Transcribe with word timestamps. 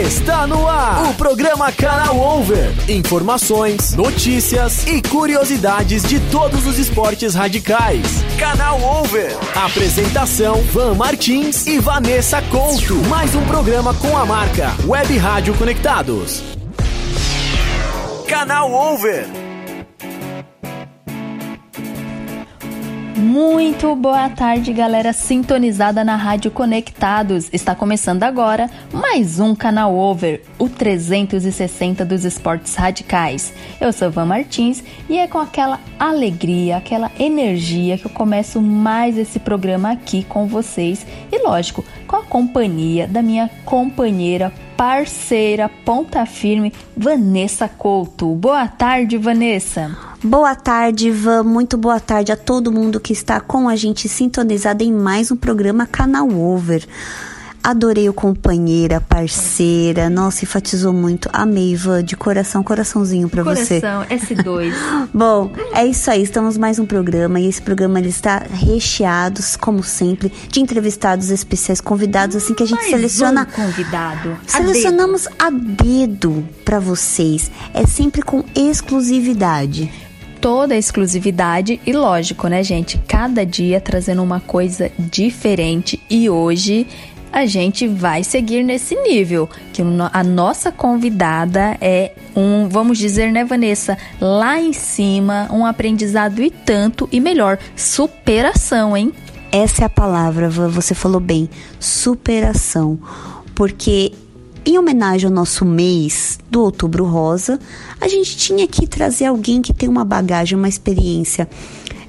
Está 0.00 0.46
no 0.46 0.66
ar 0.66 1.10
o 1.10 1.14
programa 1.14 1.70
Canal 1.70 2.18
Over. 2.18 2.72
Informações, 2.88 3.92
notícias 3.94 4.86
e 4.86 5.02
curiosidades 5.02 6.02
de 6.02 6.18
todos 6.30 6.66
os 6.66 6.78
esportes 6.78 7.34
radicais. 7.34 8.06
Canal 8.38 8.80
Over. 8.80 9.36
Apresentação: 9.54 10.62
Van 10.72 10.94
Martins 10.94 11.66
e 11.66 11.78
Vanessa 11.78 12.40
Couto. 12.40 12.94
Mais 13.10 13.34
um 13.34 13.44
programa 13.44 13.92
com 13.92 14.16
a 14.16 14.24
marca 14.24 14.74
Web 14.86 15.18
Rádio 15.18 15.54
Conectados. 15.54 16.42
Canal 18.26 18.72
Over. 18.72 19.49
Muito 23.20 23.94
boa 23.94 24.30
tarde, 24.30 24.72
galera 24.72 25.12
sintonizada 25.12 26.02
na 26.02 26.16
Rádio 26.16 26.50
Conectados. 26.50 27.50
Está 27.52 27.74
começando 27.74 28.22
agora 28.22 28.70
mais 28.90 29.38
um 29.38 29.54
canal 29.54 29.94
Over, 29.94 30.40
o 30.58 30.70
360 30.70 32.02
dos 32.02 32.24
esportes 32.24 32.74
radicais. 32.74 33.52
Eu 33.78 33.92
sou 33.92 34.10
Van 34.10 34.24
Martins 34.24 34.82
e 35.06 35.18
é 35.18 35.28
com 35.28 35.36
aquela 35.36 35.78
alegria, 35.98 36.78
aquela 36.78 37.12
energia 37.18 37.98
que 37.98 38.06
eu 38.06 38.10
começo 38.10 38.58
mais 38.58 39.18
esse 39.18 39.38
programa 39.38 39.92
aqui 39.92 40.24
com 40.24 40.46
vocês 40.46 41.06
e, 41.30 41.44
lógico, 41.44 41.84
com 42.06 42.16
a 42.16 42.22
companhia 42.22 43.06
da 43.06 43.20
minha 43.20 43.50
companheira 43.66 44.50
parceira 44.80 45.68
ponta 45.84 46.24
firme, 46.24 46.72
Vanessa 46.96 47.68
Couto. 47.68 48.34
Boa 48.34 48.66
tarde, 48.66 49.18
Vanessa. 49.18 49.94
Boa 50.24 50.54
tarde, 50.54 51.08
Ivan. 51.08 51.42
Muito 51.42 51.76
boa 51.76 52.00
tarde 52.00 52.32
a 52.32 52.36
todo 52.36 52.72
mundo 52.72 52.98
que 52.98 53.12
está 53.12 53.42
com 53.42 53.68
a 53.68 53.76
gente 53.76 54.08
sintonizado 54.08 54.82
em 54.82 54.90
mais 54.90 55.30
um 55.30 55.36
programa 55.36 55.86
Canal 55.86 56.30
Over. 56.30 56.88
Adorei 57.62 58.08
o 58.08 58.14
companheira, 58.14 59.00
parceira. 59.00 60.08
Nossa, 60.08 60.44
enfatizou 60.44 60.92
muito. 60.92 61.28
Amei, 61.32 61.72
Ivan. 61.72 62.02
De 62.02 62.16
coração, 62.16 62.62
coraçãozinho 62.62 63.28
para 63.28 63.42
você. 63.42 63.80
Coração, 63.80 64.04
S2. 64.06 64.72
Bom, 65.12 65.52
é 65.74 65.86
isso 65.86 66.10
aí. 66.10 66.22
Estamos 66.22 66.56
mais 66.56 66.78
um 66.78 66.86
programa 66.86 67.38
e 67.38 67.46
esse 67.46 67.60
programa 67.60 67.98
ele 67.98 68.08
está 68.08 68.38
recheado, 68.50 69.40
como 69.60 69.82
sempre, 69.82 70.32
de 70.48 70.60
entrevistados 70.60 71.30
especiais, 71.30 71.80
convidados 71.80 72.34
assim 72.36 72.54
que 72.54 72.62
a 72.62 72.66
gente 72.66 72.78
Mais 72.78 72.90
seleciona. 72.90 73.42
um 73.42 73.52
convidado. 73.66 74.36
Selecionamos 74.46 75.28
a 75.38 75.50
dedo 75.50 76.46
para 76.64 76.78
vocês. 76.78 77.50
É 77.74 77.86
sempre 77.86 78.22
com 78.22 78.42
exclusividade. 78.54 79.90
toda 80.40 80.72
a 80.72 80.78
exclusividade 80.78 81.78
e 81.86 81.92
lógico, 81.92 82.48
né, 82.48 82.62
gente? 82.62 82.98
Cada 83.06 83.44
dia 83.44 83.78
trazendo 83.78 84.22
uma 84.22 84.40
coisa 84.40 84.90
diferente 84.98 86.00
e 86.08 86.30
hoje 86.30 86.86
a 87.32 87.46
gente 87.46 87.86
vai 87.86 88.24
seguir 88.24 88.62
nesse 88.62 88.94
nível, 88.96 89.48
que 89.72 89.82
a 90.12 90.24
nossa 90.24 90.72
convidada 90.72 91.76
é 91.80 92.12
um, 92.34 92.68
vamos 92.68 92.98
dizer, 92.98 93.32
né, 93.32 93.44
Vanessa, 93.44 93.96
lá 94.20 94.60
em 94.60 94.72
cima, 94.72 95.48
um 95.52 95.64
aprendizado 95.64 96.42
e 96.42 96.50
tanto 96.50 97.08
e 97.12 97.20
melhor, 97.20 97.58
superação, 97.76 98.96
hein? 98.96 99.12
Essa 99.52 99.82
é 99.82 99.84
a 99.86 99.90
palavra, 99.90 100.48
você 100.48 100.94
falou 100.94 101.20
bem, 101.20 101.50
superação. 101.78 102.98
Porque 103.54 104.12
em 104.64 104.78
homenagem 104.78 105.26
ao 105.26 105.32
nosso 105.32 105.64
mês 105.64 106.38
do 106.50 106.62
Outubro 106.62 107.04
Rosa, 107.04 107.58
a 108.00 108.06
gente 108.06 108.36
tinha 108.36 108.66
que 108.68 108.86
trazer 108.86 109.26
alguém 109.26 109.62
que 109.62 109.72
tem 109.72 109.88
uma 109.88 110.04
bagagem, 110.04 110.56
uma 110.56 110.68
experiência, 110.68 111.48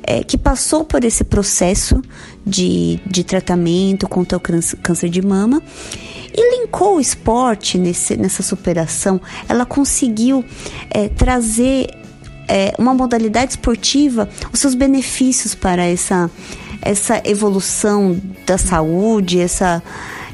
é, 0.04 0.24
que 0.24 0.38
passou 0.38 0.84
por 0.84 1.04
esse 1.04 1.24
processo 1.24 2.02
de, 2.46 3.00
de 3.06 3.24
tratamento 3.24 4.08
contra 4.08 4.38
o 4.38 4.42
câncer, 4.42 5.10
de 5.10 5.22
mama 5.22 5.62
e 6.34 6.60
linkou 6.60 6.98
o 6.98 7.02
esporte 7.02 7.78
nesse, 7.78 8.16
nessa 8.16 8.42
superação. 8.42 9.20
Ela 9.48 9.66
conseguiu 9.66 10.44
é, 10.90 11.10
trazer 11.10 11.90
é, 12.48 12.74
uma 12.78 12.94
modalidade 12.94 13.52
esportiva, 13.52 14.28
os 14.52 14.60
seus 14.60 14.74
benefícios 14.74 15.56
para 15.56 15.86
essa, 15.86 16.30
essa 16.82 17.22
evolução 17.26 18.20
da 18.46 18.58
saúde, 18.58 19.40
essa. 19.40 19.82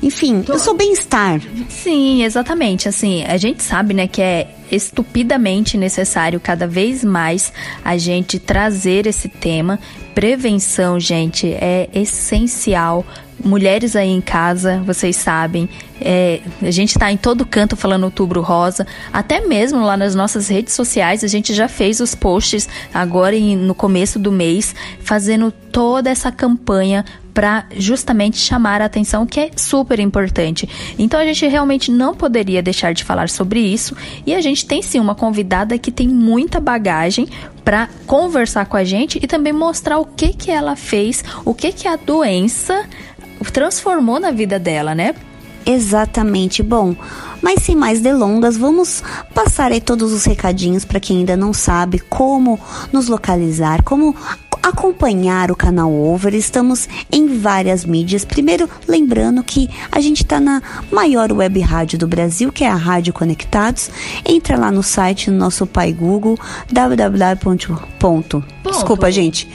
Enfim, 0.02 0.44
o 0.48 0.60
seu 0.60 0.76
bem-estar. 0.76 1.42
Sim, 1.70 2.24
exatamente. 2.24 2.88
Assim, 2.88 3.24
a 3.24 3.38
gente 3.38 3.64
sabe, 3.64 3.94
né, 3.94 4.08
que 4.08 4.22
é 4.22 4.48
estupidamente 4.72 5.78
necessário 5.78 6.40
cada 6.40 6.68
vez 6.68 7.04
mais 7.04 7.52
a 7.84 7.98
gente 7.98 8.38
trazer 8.38 9.08
esse 9.08 9.28
tema. 9.28 9.80
Prevenção, 10.14 11.00
gente, 11.00 11.48
é 11.54 11.90
essencial. 11.94 13.06
Mulheres 13.44 13.96
aí 13.96 14.10
em 14.10 14.20
casa, 14.22 14.82
vocês 14.86 15.16
sabem, 15.16 15.70
é, 16.02 16.42
a 16.62 16.72
gente 16.72 16.98
tá 16.98 17.12
em 17.12 17.18
todo 17.18 17.46
canto 17.46 17.76
falando 17.76 18.04
outubro 18.06 18.42
rosa, 18.42 18.86
até 19.14 19.42
mesmo 19.42 19.80
lá 19.82 19.96
nas 19.96 20.16
nossas 20.16 20.48
redes 20.48 20.74
sociais, 20.74 21.24
a 21.24 21.28
gente 21.28 21.54
já 21.54 21.68
fez 21.68 22.00
os 22.00 22.16
posts 22.16 22.68
agora 22.94 23.36
em- 23.36 23.56
no 23.56 23.76
começo 23.76 24.18
do 24.18 24.32
mês, 24.32 24.74
fazendo 25.02 25.52
toda 25.72 26.10
essa 26.10 26.32
campanha 26.32 27.06
para 27.34 27.66
justamente 27.78 28.38
chamar 28.40 28.82
a 28.82 28.86
atenção, 28.86 29.24
que 29.24 29.40
é 29.40 29.52
super 29.56 30.00
importante. 30.00 30.68
Então 30.98 31.20
a 31.20 31.24
gente 31.26 31.46
realmente 31.46 31.92
não 31.92 32.16
poderia 32.16 32.64
deixar 32.64 32.94
de 32.96 33.04
falar 33.04 33.30
sobre 33.30 33.60
isso 33.60 33.96
e 34.26 34.34
a 34.34 34.42
gente 34.42 34.66
tem 34.66 34.82
sim 34.82 35.00
uma 35.00 35.14
convidada 35.14 35.78
que 35.78 35.92
tem 35.92 36.08
muita 36.08 36.60
bagagem 36.60 37.28
para 37.64 37.90
conversar 38.08 38.66
com 38.66 38.76
a 38.76 38.84
gente 38.84 39.20
e 39.22 39.28
também 39.28 39.54
mostrar 39.54 40.00
o 40.00 40.06
que 40.06 40.30
que 40.30 40.50
ela 40.50 40.76
fez, 40.76 41.24
o 41.46 41.54
que 41.54 41.72
que 41.72 41.88
a 41.88 41.96
doença 41.96 42.84
transformou 43.52 44.20
na 44.20 44.32
vida 44.32 44.60
dela, 44.60 44.94
né? 44.94 45.16
Exatamente. 45.66 46.64
Bom, 46.64 46.96
mas 47.42 47.62
sem 47.64 47.76
mais 47.76 48.00
delongas, 48.00 48.56
vamos 48.56 49.04
passar 49.34 49.72
aí 49.72 49.82
todos 49.82 50.14
os 50.14 50.24
recadinhos 50.24 50.86
para 50.86 51.00
quem 51.00 51.20
ainda 51.20 51.36
não 51.36 51.52
sabe 51.52 52.00
como 52.00 52.58
nos 52.92 53.08
localizar, 53.08 53.84
como 53.84 54.16
acompanhar 54.70 55.52
o 55.52 55.56
canal 55.56 55.94
Over. 55.94 56.34
Estamos 56.34 56.90
em 57.12 57.38
várias 57.40 57.86
mídias. 57.86 58.26
Primeiro, 58.26 58.68
lembrando 58.88 59.44
que 59.44 59.70
a 59.92 60.00
gente 60.00 60.24
está 60.24 60.40
na 60.40 60.62
maior 60.92 61.32
web 61.32 61.60
rádio 61.60 62.00
do 62.00 62.08
Brasil, 62.08 62.52
que 62.52 62.64
é 62.64 62.70
a 62.70 62.76
Rádio 62.76 63.14
Conectados. 63.14 63.90
Entra 64.26 64.58
lá 64.58 64.72
no 64.72 64.82
site, 64.84 65.32
no 65.32 65.38
nosso 65.38 65.66
pai 65.66 65.94
Google, 65.94 66.38
www. 66.72 67.78
Ponto. 68.00 68.44
Desculpa, 68.64 69.12
gente. 69.12 69.50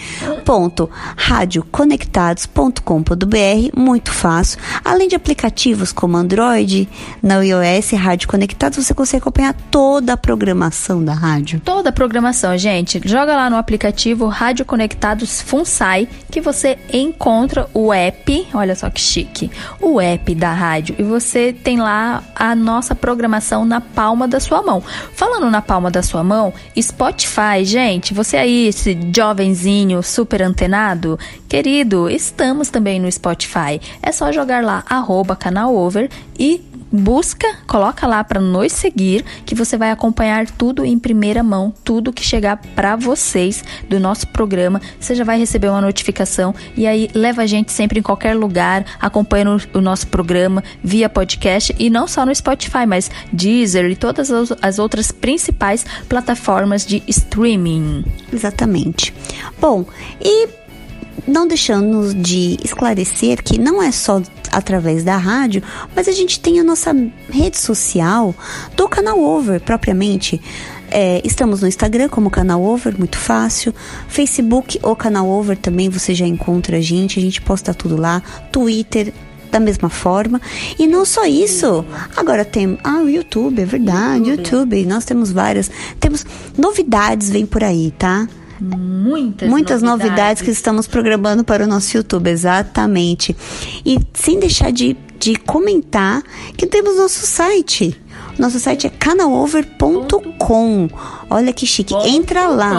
Ponto. 0.45 0.91
radioconectados.com.br, 1.17 3.77
muito 3.77 4.11
fácil. 4.11 4.59
Além 4.85 5.07
de 5.09 5.15
aplicativos 5.15 5.93
como 5.93 6.17
Android, 6.17 6.89
na 7.23 7.45
iOS, 7.45 7.93
Rádio 7.93 8.27
Conectados, 8.29 8.85
você 8.85 8.95
consegue 8.95 9.23
acompanhar 9.23 9.55
toda 9.71 10.15
a 10.15 10.17
programação 10.17 11.05
da 11.05 11.13
rádio. 11.13 11.61
Toda 11.61 11.91
a 11.91 11.93
programação, 11.93 12.57
gente. 12.57 13.01
Joga 13.05 13.37
lá 13.37 13.51
no 13.51 13.57
aplicativo 13.57 14.27
Rádio 14.27 14.65
Conectados 14.65 15.02
Resultados 15.03 15.43
FUNSAI, 15.43 16.09
que 16.31 16.41
você 16.41 16.79
encontra 16.93 17.69
o 17.75 17.93
app, 17.93 18.47
olha 18.55 18.77
só 18.77 18.89
que 18.89 19.01
chique, 19.01 19.51
o 19.81 20.01
app 20.01 20.33
da 20.33 20.53
rádio 20.53 20.95
e 20.97 21.03
você 21.03 21.53
tem 21.53 21.81
lá 21.81 22.23
a 22.37 22.55
nossa 22.55 22.95
programação 22.95 23.65
na 23.65 23.81
palma 23.81 24.29
da 24.29 24.39
sua 24.39 24.63
mão. 24.63 24.81
Falando 25.13 25.51
na 25.51 25.61
palma 25.61 25.91
da 25.91 26.05
sua 26.05 26.23
mão, 26.23 26.55
Spotify, 26.81 27.65
gente, 27.65 28.15
você 28.15 28.37
aí, 28.37 28.69
esse 28.69 28.97
jovenzinho 29.13 30.05
super 30.05 30.41
antenado, 30.41 31.19
querido, 31.49 32.09
estamos 32.09 32.71
também 32.71 33.01
no 33.01 33.11
Spotify. 33.11 33.81
É 34.01 34.13
só 34.13 34.31
jogar 34.31 34.63
lá 34.63 34.85
arroba 34.89 35.35
canal 35.35 35.75
over 35.75 36.09
e 36.39 36.63
busca, 36.93 37.47
coloca 37.67 38.07
lá 38.07 38.23
para 38.23 38.41
nos 38.41 38.73
seguir, 38.73 39.25
que 39.47 39.55
você 39.55 39.77
vai 39.77 39.91
acompanhar 39.91 40.47
tudo 40.47 40.85
em 40.85 40.99
primeira 40.99 41.43
mão, 41.43 41.73
tudo 41.83 42.13
que 42.13 42.23
chegar 42.23 42.59
para 42.75 42.97
vocês 42.97 43.65
do 43.89 43.99
nosso 43.99 44.27
programa. 44.29 44.81
Você 45.01 45.15
já 45.15 45.25
vai 45.25 45.39
receber 45.39 45.69
uma 45.69 45.81
notificação 45.81 46.55
e 46.77 46.87
aí 46.87 47.09
leva 47.15 47.43
a 47.43 47.47
gente 47.47 47.73
sempre 47.73 47.99
em 47.99 48.03
qualquer 48.03 48.35
lugar, 48.35 48.85
acompanhando 49.01 49.63
o 49.75 49.81
nosso 49.81 50.07
programa 50.09 50.63
via 50.83 51.09
podcast 51.09 51.75
e 51.79 51.89
não 51.89 52.07
só 52.07 52.27
no 52.27 52.35
Spotify, 52.35 52.87
mas 52.87 53.11
Deezer 53.33 53.91
e 53.91 53.97
todas 53.97 54.31
as 54.61 54.79
outras 54.79 55.11
principais 55.11 55.87
plataformas 56.09 56.85
de 56.85 57.03
streaming. 57.07 58.05
Exatamente. 58.33 59.15
Bom, 59.61 59.87
e 60.21 60.49
não 61.27 61.47
deixando 61.47 62.15
de 62.15 62.59
esclarecer 62.65 63.43
que 63.43 63.59
não 63.59 63.83
é 63.83 63.93
só 63.93 64.21
através 64.53 65.03
da 65.03 65.17
rádio, 65.17 65.63
mas 65.97 66.07
a 66.07 66.13
gente 66.13 66.39
tem 66.39 66.61
a 66.61 66.65
nossa 66.65 66.95
rede 67.31 67.57
social 67.57 68.35
do 68.77 68.89
canal 68.89 69.19
Over 69.19 69.61
propriamente. 69.61 70.41
É, 70.91 71.23
estamos 71.25 71.63
no 71.63 71.69
Instagram 71.69 72.11
como 72.11 72.31
canal 72.31 72.63
Over, 72.63 72.99
muito 72.99 73.17
fácil. 73.17 73.75
Facebook, 74.09 74.79
o 74.83 74.95
canal 74.95 75.27
Over 75.27 75.57
também 75.57 75.89
você 75.89 76.15
já 76.15 76.27
encontra 76.27 76.77
a 76.77 76.81
gente, 76.81 77.19
a 77.19 77.23
gente 77.23 77.41
posta 77.41 77.73
tudo 77.73 77.97
lá. 77.97 78.23
Twitter, 78.53 79.13
da 79.51 79.59
mesma 79.59 79.89
forma. 79.89 80.41
E 80.79 80.87
não 80.87 81.05
só 81.05 81.25
isso, 81.25 81.85
agora 82.17 82.45
tem. 82.45 82.79
Ah, 82.85 83.03
o 83.03 83.09
YouTube, 83.09 83.63
é 83.63 83.65
verdade, 83.65 84.31
YouTube. 84.31 84.77
YouTube. 84.77 84.87
Nós 84.87 85.05
temos 85.05 85.33
várias. 85.33 85.71
Temos 85.99 86.27
novidades, 86.57 87.31
vem 87.31 87.47
por 87.47 87.65
aí, 87.65 87.93
tá? 87.99 88.29
Muitas, 88.63 89.49
muitas 89.49 89.83
novidades. 89.83 90.11
novidades. 90.11 90.43
que 90.43 90.51
estamos 90.51 90.87
programando 90.87 91.43
para 91.45 91.65
o 91.65 91.67
nosso 91.67 91.97
YouTube, 91.97 92.31
exatamente. 92.31 93.37
E 93.85 93.99
sem 94.15 94.39
deixar 94.39 94.71
de, 94.71 94.97
de 95.19 95.37
comentar 95.37 96.23
que 96.57 96.67
temos 96.67 96.97
nosso 96.97 97.27
site. 97.27 98.01
Nosso 98.39 98.59
site 98.59 98.87
é 98.87 98.91
canalover.com. 98.91 100.89
Olha 101.29 101.53
que 101.53 101.67
chique. 101.67 101.93
Ponto 101.93 102.09
Entra 102.09 102.47
lá. 102.49 102.73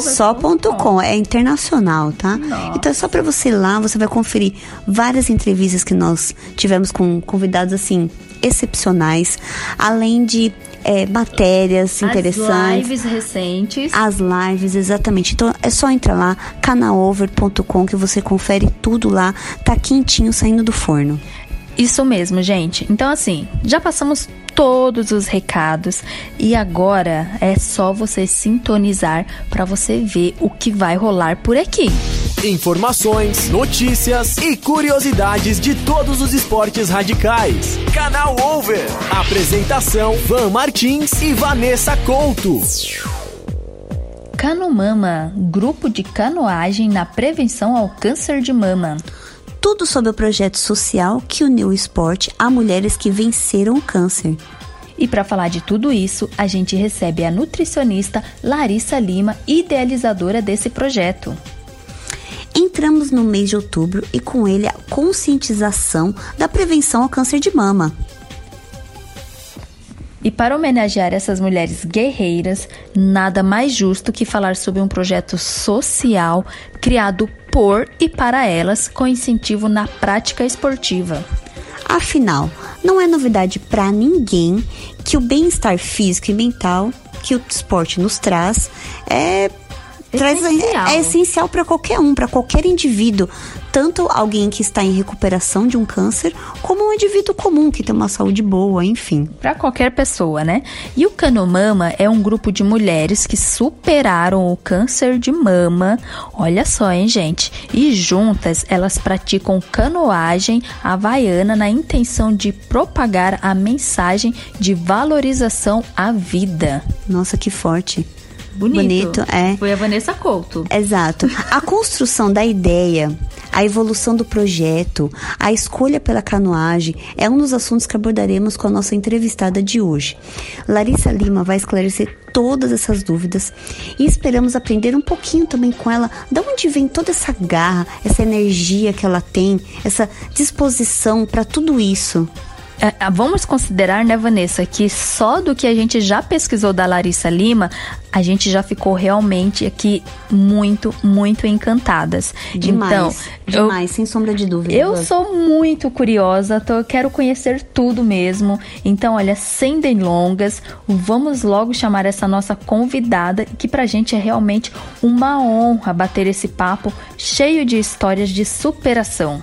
Só 0.00 0.34
ponto 0.34 0.74
.com. 0.74 1.00
É 1.00 1.16
internacional, 1.16 2.12
tá? 2.12 2.36
Nossa. 2.36 2.72
Então 2.76 2.90
é 2.90 2.94
só 2.94 3.08
para 3.08 3.22
você 3.22 3.48
ir 3.48 3.56
lá, 3.56 3.80
você 3.80 3.96
vai 3.96 4.08
conferir 4.08 4.52
várias 4.86 5.30
entrevistas 5.30 5.82
que 5.82 5.94
nós 5.94 6.34
tivemos 6.56 6.92
com 6.92 7.20
convidados 7.20 7.72
assim 7.72 8.10
excepcionais, 8.42 9.38
além 9.78 10.24
de 10.26 10.52
é, 10.86 11.04
matérias 11.04 11.96
as 11.96 12.02
interessantes. 12.02 12.48
As 12.48 12.76
lives 12.76 13.02
recentes. 13.02 13.92
As 13.92 14.16
lives, 14.18 14.76
exatamente. 14.76 15.34
Então 15.34 15.52
é 15.60 15.68
só 15.68 15.90
entrar 15.90 16.14
lá, 16.14 16.36
canalover.com, 16.62 17.84
que 17.84 17.96
você 17.96 18.22
confere 18.22 18.70
tudo 18.80 19.08
lá. 19.08 19.34
Tá 19.64 19.74
quentinho 19.76 20.32
saindo 20.32 20.62
do 20.62 20.70
forno. 20.70 21.20
Isso 21.76 22.04
mesmo, 22.04 22.40
gente. 22.40 22.86
Então, 22.88 23.10
assim, 23.10 23.48
já 23.64 23.80
passamos 23.80 24.28
todos 24.54 25.10
os 25.10 25.26
recados 25.26 26.02
e 26.38 26.54
agora 26.54 27.28
é 27.40 27.56
só 27.56 27.92
você 27.92 28.26
sintonizar 28.26 29.26
para 29.50 29.66
você 29.66 29.98
ver 30.00 30.34
o 30.40 30.48
que 30.48 30.70
vai 30.70 30.96
rolar 30.96 31.36
por 31.36 31.56
aqui. 31.56 31.88
Informações, 32.44 33.48
notícias 33.48 34.36
e 34.38 34.56
curiosidades 34.56 35.58
de 35.58 35.74
todos 35.74 36.20
os 36.20 36.34
esportes 36.34 36.88
radicais. 36.88 37.78
Canal 37.92 38.36
Over. 38.38 38.86
Apresentação: 39.10 40.16
Van 40.26 40.50
Martins 40.50 41.10
e 41.22 41.32
Vanessa 41.32 41.96
Couto. 41.98 42.60
Canomama, 44.36 45.32
grupo 45.34 45.88
de 45.88 46.02
canoagem 46.02 46.88
na 46.88 47.06
prevenção 47.06 47.76
ao 47.76 47.88
câncer 47.88 48.40
de 48.40 48.52
mama 48.52 48.96
tudo 49.66 49.84
sobre 49.84 50.10
o 50.10 50.14
projeto 50.14 50.56
social 50.58 51.20
que 51.26 51.42
uniu 51.42 51.70
o 51.70 51.72
esporte 51.72 52.30
a 52.38 52.48
mulheres 52.48 52.96
que 52.96 53.10
venceram 53.10 53.74
o 53.74 53.82
câncer. 53.82 54.36
E 54.96 55.08
para 55.08 55.24
falar 55.24 55.48
de 55.48 55.60
tudo 55.60 55.92
isso, 55.92 56.30
a 56.38 56.46
gente 56.46 56.76
recebe 56.76 57.24
a 57.24 57.32
nutricionista 57.32 58.22
Larissa 58.44 58.96
Lima, 59.00 59.36
idealizadora 59.44 60.40
desse 60.40 60.70
projeto. 60.70 61.36
Entramos 62.56 63.10
no 63.10 63.22
mês 63.22 63.50
de 63.50 63.56
outubro 63.56 64.02
e 64.14 64.18
com 64.18 64.48
ele 64.48 64.66
a 64.66 64.72
conscientização 64.88 66.14
da 66.38 66.48
prevenção 66.48 67.02
ao 67.02 67.08
câncer 67.08 67.38
de 67.38 67.54
mama. 67.54 67.94
E 70.24 70.30
para 70.30 70.56
homenagear 70.56 71.12
essas 71.12 71.38
mulheres 71.38 71.84
guerreiras, 71.84 72.66
nada 72.96 73.42
mais 73.42 73.72
justo 73.72 74.10
que 74.10 74.24
falar 74.24 74.56
sobre 74.56 74.80
um 74.80 74.88
projeto 74.88 75.36
social 75.36 76.44
criado 76.80 77.28
por 77.52 77.86
e 78.00 78.08
para 78.08 78.46
elas 78.46 78.88
com 78.88 79.06
incentivo 79.06 79.68
na 79.68 79.86
prática 79.86 80.42
esportiva. 80.42 81.22
Afinal, 81.88 82.50
não 82.82 82.98
é 82.98 83.06
novidade 83.06 83.58
para 83.58 83.92
ninguém 83.92 84.64
que 85.04 85.16
o 85.16 85.20
bem-estar 85.20 85.78
físico 85.78 86.30
e 86.30 86.34
mental 86.34 86.90
que 87.22 87.34
o 87.34 87.42
esporte 87.48 88.00
nos 88.00 88.18
traz 88.18 88.70
é 89.08 89.50
traz 90.16 90.42
essencial. 90.42 90.86
é 90.88 90.98
essencial 90.98 91.48
para 91.48 91.64
qualquer 91.64 91.98
um, 91.98 92.14
para 92.14 92.28
qualquer 92.28 92.64
indivíduo, 92.66 93.28
tanto 93.70 94.08
alguém 94.10 94.48
que 94.48 94.62
está 94.62 94.82
em 94.82 94.92
recuperação 94.92 95.66
de 95.66 95.76
um 95.76 95.84
câncer, 95.84 96.34
como 96.62 96.88
um 96.88 96.92
indivíduo 96.92 97.34
comum 97.34 97.70
que 97.70 97.82
tem 97.82 97.94
uma 97.94 98.08
saúde 98.08 98.42
boa, 98.42 98.84
enfim. 98.84 99.28
Para 99.40 99.54
qualquer 99.54 99.90
pessoa, 99.90 100.42
né? 100.44 100.62
E 100.96 101.04
o 101.06 101.10
Canomama 101.10 101.92
é 101.98 102.08
um 102.08 102.22
grupo 102.22 102.50
de 102.50 102.64
mulheres 102.64 103.26
que 103.26 103.36
superaram 103.36 104.50
o 104.50 104.56
câncer 104.56 105.18
de 105.18 105.30
mama. 105.30 105.98
Olha 106.32 106.64
só, 106.64 106.90
hein, 106.90 107.06
gente? 107.06 107.52
E 107.72 107.92
juntas 107.92 108.64
elas 108.68 108.98
praticam 108.98 109.60
canoagem 109.60 110.62
havaiana 110.82 111.54
na 111.54 111.68
intenção 111.68 112.34
de 112.34 112.52
propagar 112.52 113.38
a 113.42 113.54
mensagem 113.54 114.34
de 114.58 114.74
valorização 114.74 115.84
à 115.96 116.12
vida. 116.12 116.82
Nossa, 117.08 117.36
que 117.36 117.50
forte. 117.50 118.06
Bonito. 118.56 118.82
Bonito, 118.82 119.20
é. 119.32 119.56
Foi 119.56 119.72
a 119.72 119.76
Vanessa 119.76 120.14
Couto. 120.14 120.64
Exato. 120.70 121.28
A 121.50 121.60
construção 121.60 122.32
da 122.32 122.44
ideia, 122.44 123.16
a 123.52 123.64
evolução 123.64 124.16
do 124.16 124.24
projeto, 124.24 125.10
a 125.38 125.52
escolha 125.52 126.00
pela 126.00 126.22
canoagem 126.22 126.94
é 127.16 127.28
um 127.28 127.38
dos 127.38 127.52
assuntos 127.52 127.86
que 127.86 127.96
abordaremos 127.96 128.56
com 128.56 128.66
a 128.66 128.70
nossa 128.70 128.94
entrevistada 128.94 129.62
de 129.62 129.80
hoje. 129.80 130.16
Larissa 130.66 131.12
Lima 131.12 131.44
vai 131.44 131.56
esclarecer 131.56 132.16
todas 132.32 132.72
essas 132.72 133.02
dúvidas 133.02 133.52
e 133.98 134.04
esperamos 134.04 134.56
aprender 134.56 134.94
um 134.94 135.00
pouquinho 135.00 135.46
também 135.46 135.72
com 135.72 135.90
ela 135.90 136.10
de 136.30 136.40
onde 136.40 136.68
vem 136.68 136.86
toda 136.86 137.10
essa 137.10 137.34
garra, 137.40 137.86
essa 138.04 138.22
energia 138.22 138.92
que 138.92 139.06
ela 139.06 139.20
tem, 139.20 139.60
essa 139.84 140.08
disposição 140.34 141.24
para 141.24 141.44
tudo 141.44 141.80
isso. 141.80 142.28
É, 142.80 143.06
é, 143.06 143.10
vamos 143.10 143.44
considerar, 143.44 144.04
né, 144.04 144.16
Vanessa, 144.16 144.66
que 144.66 144.88
só 144.88 145.40
do 145.40 145.54
que 145.54 145.66
a 145.66 145.74
gente 145.74 146.00
já 146.00 146.22
pesquisou 146.22 146.72
da 146.72 146.84
Larissa 146.86 147.30
Lima, 147.30 147.70
a 148.12 148.22
gente 148.22 148.50
já 148.50 148.62
ficou 148.62 148.92
realmente 148.92 149.64
aqui 149.64 150.02
muito, 150.30 150.94
muito 151.02 151.46
encantadas. 151.46 152.34
Demais, 152.54 152.92
então, 152.92 153.62
demais, 153.62 153.90
eu, 153.90 153.94
sem 153.96 154.06
sombra 154.06 154.34
de 154.34 154.46
dúvida. 154.46 154.74
Eu 154.74 154.96
sou 154.96 155.34
muito 155.34 155.90
curiosa, 155.90 156.60
tô, 156.60 156.84
quero 156.84 157.10
conhecer 157.10 157.62
tudo 157.62 158.02
mesmo. 158.02 158.58
Então, 158.84 159.14
olha, 159.14 159.34
sem 159.34 159.80
delongas, 159.80 160.62
vamos 160.86 161.42
logo 161.42 161.72
chamar 161.72 162.06
essa 162.06 162.28
nossa 162.28 162.54
convidada, 162.54 163.44
que 163.44 163.68
pra 163.68 163.86
gente 163.86 164.14
é 164.14 164.18
realmente 164.18 164.72
uma 165.02 165.40
honra 165.40 165.92
bater 165.92 166.26
esse 166.26 166.48
papo 166.48 166.92
cheio 167.16 167.64
de 167.64 167.78
histórias 167.78 168.28
de 168.28 168.44
superação. 168.44 169.42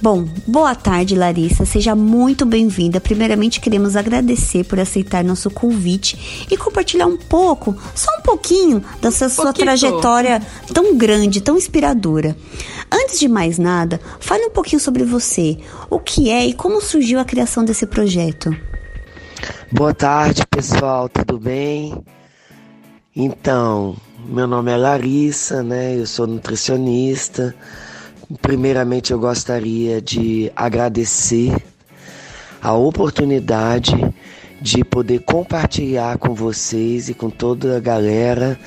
Bom, 0.00 0.28
boa 0.46 0.74
tarde, 0.74 1.14
Larissa. 1.14 1.64
Seja 1.64 1.94
muito 1.94 2.44
bem-vinda. 2.44 3.00
Primeiramente, 3.00 3.60
queremos 3.60 3.96
agradecer 3.96 4.64
por 4.64 4.78
aceitar 4.78 5.24
nosso 5.24 5.50
convite 5.50 6.46
e 6.50 6.56
compartilhar 6.56 7.06
um 7.06 7.16
pouco, 7.16 7.74
só 7.94 8.10
um 8.18 8.22
pouquinho, 8.22 8.84
dessa 9.00 9.28
sua 9.30 9.54
trajetória 9.54 10.42
tão 10.72 10.96
grande, 10.96 11.40
tão 11.40 11.56
inspiradora. 11.56 12.36
Antes 12.92 13.18
de 13.18 13.26
mais 13.26 13.58
nada, 13.58 13.98
fale 14.20 14.44
um 14.44 14.50
pouquinho 14.50 14.80
sobre 14.80 15.02
você, 15.02 15.56
o 15.88 15.98
que 15.98 16.30
é 16.30 16.46
e 16.46 16.52
como 16.52 16.80
surgiu 16.80 17.18
a 17.18 17.24
criação 17.24 17.64
desse 17.64 17.86
projeto. 17.86 18.54
Boa 19.72 19.94
tarde, 19.94 20.42
pessoal, 20.48 21.08
tudo 21.08 21.38
bem? 21.38 21.96
Então, 23.14 23.96
meu 24.26 24.46
nome 24.46 24.70
é 24.70 24.76
Larissa, 24.76 25.62
né? 25.62 25.98
Eu 25.98 26.06
sou 26.06 26.26
nutricionista. 26.26 27.54
Primeiramente, 28.42 29.12
eu 29.12 29.20
gostaria 29.20 30.00
de 30.00 30.50
agradecer 30.56 31.56
a 32.60 32.72
oportunidade 32.72 33.94
de 34.60 34.84
poder 34.84 35.20
compartilhar 35.20 36.18
com 36.18 36.34
vocês 36.34 37.08
e 37.08 37.14
com 37.14 37.30
toda 37.30 37.76
a 37.76 37.80
galera 37.80 38.58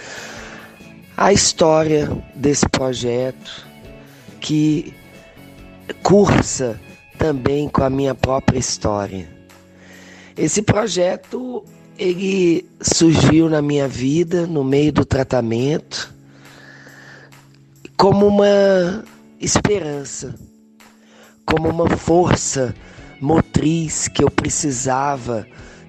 a 1.18 1.34
história 1.34 2.10
desse 2.34 2.70
projeto 2.70 3.68
que 4.40 4.94
cursa 6.02 6.80
também 7.18 7.68
com 7.68 7.84
a 7.84 7.90
minha 7.90 8.16
própria 8.16 8.58
história. 8.58 9.28
Esse 10.38 10.62
projeto 10.62 11.66
ele 11.98 12.66
surgiu 12.80 13.50
na 13.50 13.62
minha 13.62 13.90
vida 13.90 14.48
no 14.48 14.64
meio 14.64 14.94
do 14.94 15.04
tratamento 15.04 16.16
como 17.98 18.26
uma 18.26 19.04
esperança, 19.40 20.36
como 21.46 21.70
uma 21.70 21.90
força 21.90 22.76
motriz 23.22 24.08
que 24.08 24.24
eu 24.24 24.30
precisava, 24.30 25.48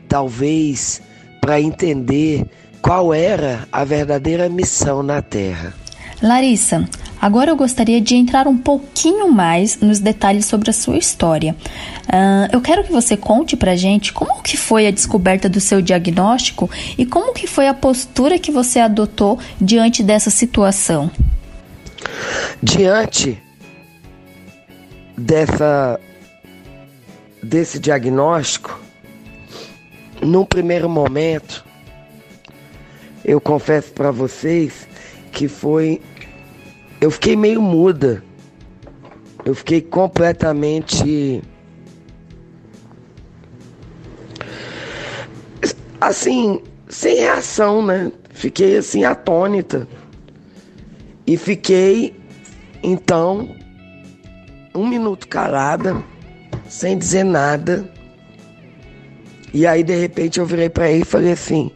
talvez, 0.08 1.02
para 1.40 1.60
entender 1.60 2.46
qual 2.80 3.12
era 3.12 3.68
a 3.70 3.84
verdadeira 3.84 4.48
missão 4.48 5.02
na 5.02 5.20
Terra. 5.22 5.74
Larissa, 6.22 6.86
agora 7.20 7.50
eu 7.50 7.56
gostaria 7.56 8.00
de 8.00 8.14
entrar 8.14 8.46
um 8.46 8.58
pouquinho 8.58 9.32
mais 9.32 9.80
nos 9.80 10.00
detalhes 10.00 10.44
sobre 10.44 10.68
a 10.68 10.72
sua 10.72 10.98
história. 10.98 11.56
Uh, 12.06 12.48
eu 12.52 12.60
quero 12.60 12.84
que 12.84 12.92
você 12.92 13.16
conte 13.16 13.56
pra 13.56 13.74
gente 13.74 14.12
como 14.12 14.42
que 14.42 14.56
foi 14.56 14.86
a 14.86 14.90
descoberta 14.90 15.48
do 15.48 15.60
seu 15.60 15.80
diagnóstico 15.80 16.68
e 16.98 17.06
como 17.06 17.32
que 17.32 17.46
foi 17.46 17.68
a 17.68 17.74
postura 17.74 18.38
que 18.38 18.52
você 18.52 18.80
adotou 18.80 19.38
diante 19.58 20.02
dessa 20.02 20.28
situação. 20.28 21.10
Diante 22.62 23.42
dessa 25.16 25.98
desse 27.42 27.78
diagnóstico, 27.78 28.78
num 30.22 30.44
primeiro 30.44 30.88
momento, 30.88 31.64
eu 33.24 33.40
confesso 33.40 33.92
para 33.92 34.10
vocês 34.10 34.86
que 35.32 35.48
foi 35.48 36.00
eu 37.00 37.10
fiquei 37.10 37.34
meio 37.34 37.62
muda. 37.62 38.22
Eu 39.44 39.54
fiquei 39.54 39.80
completamente 39.80 41.42
assim, 46.00 46.62
sem 46.88 47.16
reação, 47.16 47.84
né? 47.84 48.12
Fiquei 48.30 48.76
assim 48.76 49.04
atônita. 49.04 49.88
E 51.30 51.36
fiquei 51.36 52.12
então 52.82 53.54
um 54.74 54.84
minuto 54.84 55.28
calada, 55.28 56.02
sem 56.68 56.98
dizer 56.98 57.22
nada. 57.22 57.88
E 59.54 59.64
aí 59.64 59.84
de 59.84 59.94
repente 59.94 60.40
eu 60.40 60.44
virei 60.44 60.68
para 60.68 60.90
ele 60.90 61.02
e 61.02 61.04
falei 61.04 61.30
assim: 61.30 61.70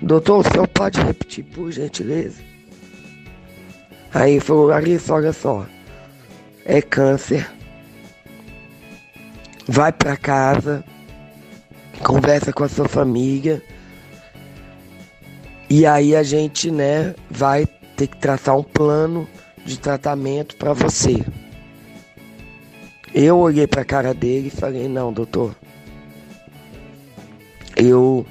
"Doutor, 0.00 0.46
o 0.46 0.48
senhor 0.48 0.68
pode 0.68 1.00
repetir 1.00 1.44
por 1.46 1.72
gentileza?" 1.72 2.40
Aí 4.14 4.38
falou, 4.38 4.68
Larissa, 4.68 5.12
olha 5.12 5.32
só, 5.32 5.66
é 6.64 6.80
câncer. 6.80 7.50
Vai 9.66 9.90
para 9.90 10.16
casa, 10.16 10.84
conversa 12.04 12.52
com 12.52 12.62
a 12.62 12.68
sua 12.68 12.86
família. 12.86 13.60
E 15.68 15.84
aí 15.84 16.14
a 16.14 16.22
gente, 16.22 16.70
né, 16.70 17.12
vai 17.28 17.66
ter 17.98 18.06
que 18.06 18.16
traçar 18.16 18.56
um 18.56 18.62
plano 18.62 19.28
de 19.66 19.76
tratamento 19.76 20.56
para 20.56 20.72
você. 20.72 21.16
Eu 23.12 23.38
olhei 23.38 23.66
para 23.66 23.82
a 23.82 23.84
cara 23.84 24.14
dele 24.14 24.46
e 24.46 24.50
falei: 24.56 24.86
"Não, 24.88 25.12
doutor. 25.12 25.54
Eu 27.76 28.24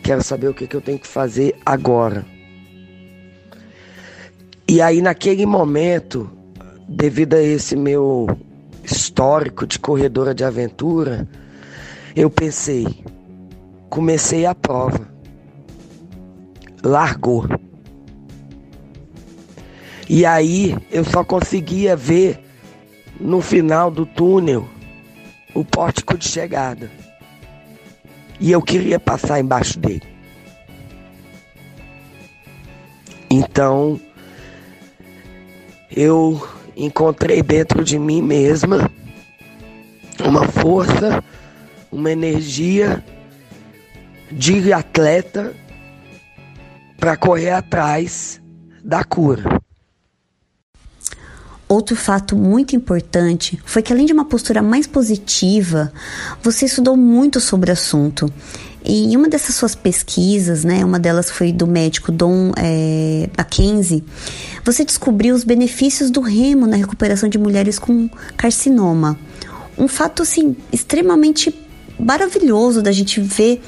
quero 0.00 0.22
saber 0.22 0.48
o 0.48 0.54
que, 0.54 0.68
que 0.68 0.76
eu 0.76 0.80
tenho 0.80 0.98
que 0.98 1.08
fazer 1.08 1.56
agora." 1.66 2.24
E 4.68 4.80
aí, 4.80 5.02
naquele 5.02 5.44
momento, 5.44 6.30
devido 6.88 7.34
a 7.34 7.42
esse 7.42 7.74
meu 7.74 8.28
histórico 8.84 9.66
de 9.66 9.80
corredora 9.80 10.32
de 10.32 10.44
aventura, 10.44 11.26
eu 12.14 12.30
pensei, 12.30 12.86
comecei 13.88 14.46
a 14.46 14.54
prova. 14.54 15.08
Largou. 16.84 17.48
E 20.12 20.26
aí 20.26 20.76
eu 20.90 21.04
só 21.04 21.22
conseguia 21.22 21.94
ver 21.94 22.40
no 23.20 23.40
final 23.40 23.92
do 23.92 24.04
túnel 24.04 24.68
o 25.54 25.64
pórtico 25.64 26.18
de 26.18 26.28
chegada. 26.28 26.90
E 28.40 28.50
eu 28.50 28.60
queria 28.60 28.98
passar 28.98 29.38
embaixo 29.38 29.78
dele. 29.78 30.02
Então, 33.30 34.00
eu 35.88 36.44
encontrei 36.76 37.40
dentro 37.40 37.84
de 37.84 37.96
mim 37.96 38.20
mesma 38.20 38.90
uma 40.24 40.44
força, 40.48 41.22
uma 41.92 42.10
energia 42.10 43.04
de 44.32 44.72
atleta 44.72 45.54
para 46.98 47.16
correr 47.16 47.52
atrás 47.52 48.42
da 48.82 49.04
cura. 49.04 49.60
Outro 51.70 51.94
fato 51.94 52.34
muito 52.34 52.74
importante 52.74 53.56
foi 53.64 53.80
que, 53.80 53.92
além 53.92 54.04
de 54.04 54.12
uma 54.12 54.24
postura 54.24 54.60
mais 54.60 54.88
positiva, 54.88 55.92
você 56.42 56.66
estudou 56.66 56.96
muito 56.96 57.38
sobre 57.38 57.70
o 57.70 57.72
assunto 57.72 58.28
e 58.84 59.12
em 59.12 59.16
uma 59.16 59.28
dessas 59.28 59.54
suas 59.54 59.76
pesquisas, 59.76 60.64
né, 60.64 60.84
uma 60.84 60.98
delas 60.98 61.30
foi 61.30 61.52
do 61.52 61.68
médico 61.68 62.10
Don 62.10 62.50
é, 62.56 63.30
Mackenzie, 63.36 64.02
você 64.64 64.84
descobriu 64.84 65.32
os 65.32 65.44
benefícios 65.44 66.10
do 66.10 66.20
remo 66.20 66.66
na 66.66 66.76
recuperação 66.76 67.28
de 67.28 67.38
mulheres 67.38 67.78
com 67.78 68.08
carcinoma. 68.36 69.16
Um 69.78 69.86
fato 69.86 70.22
assim 70.22 70.56
extremamente 70.72 71.54
maravilhoso 71.98 72.82
da 72.82 72.90
gente 72.90 73.20
ver 73.20 73.62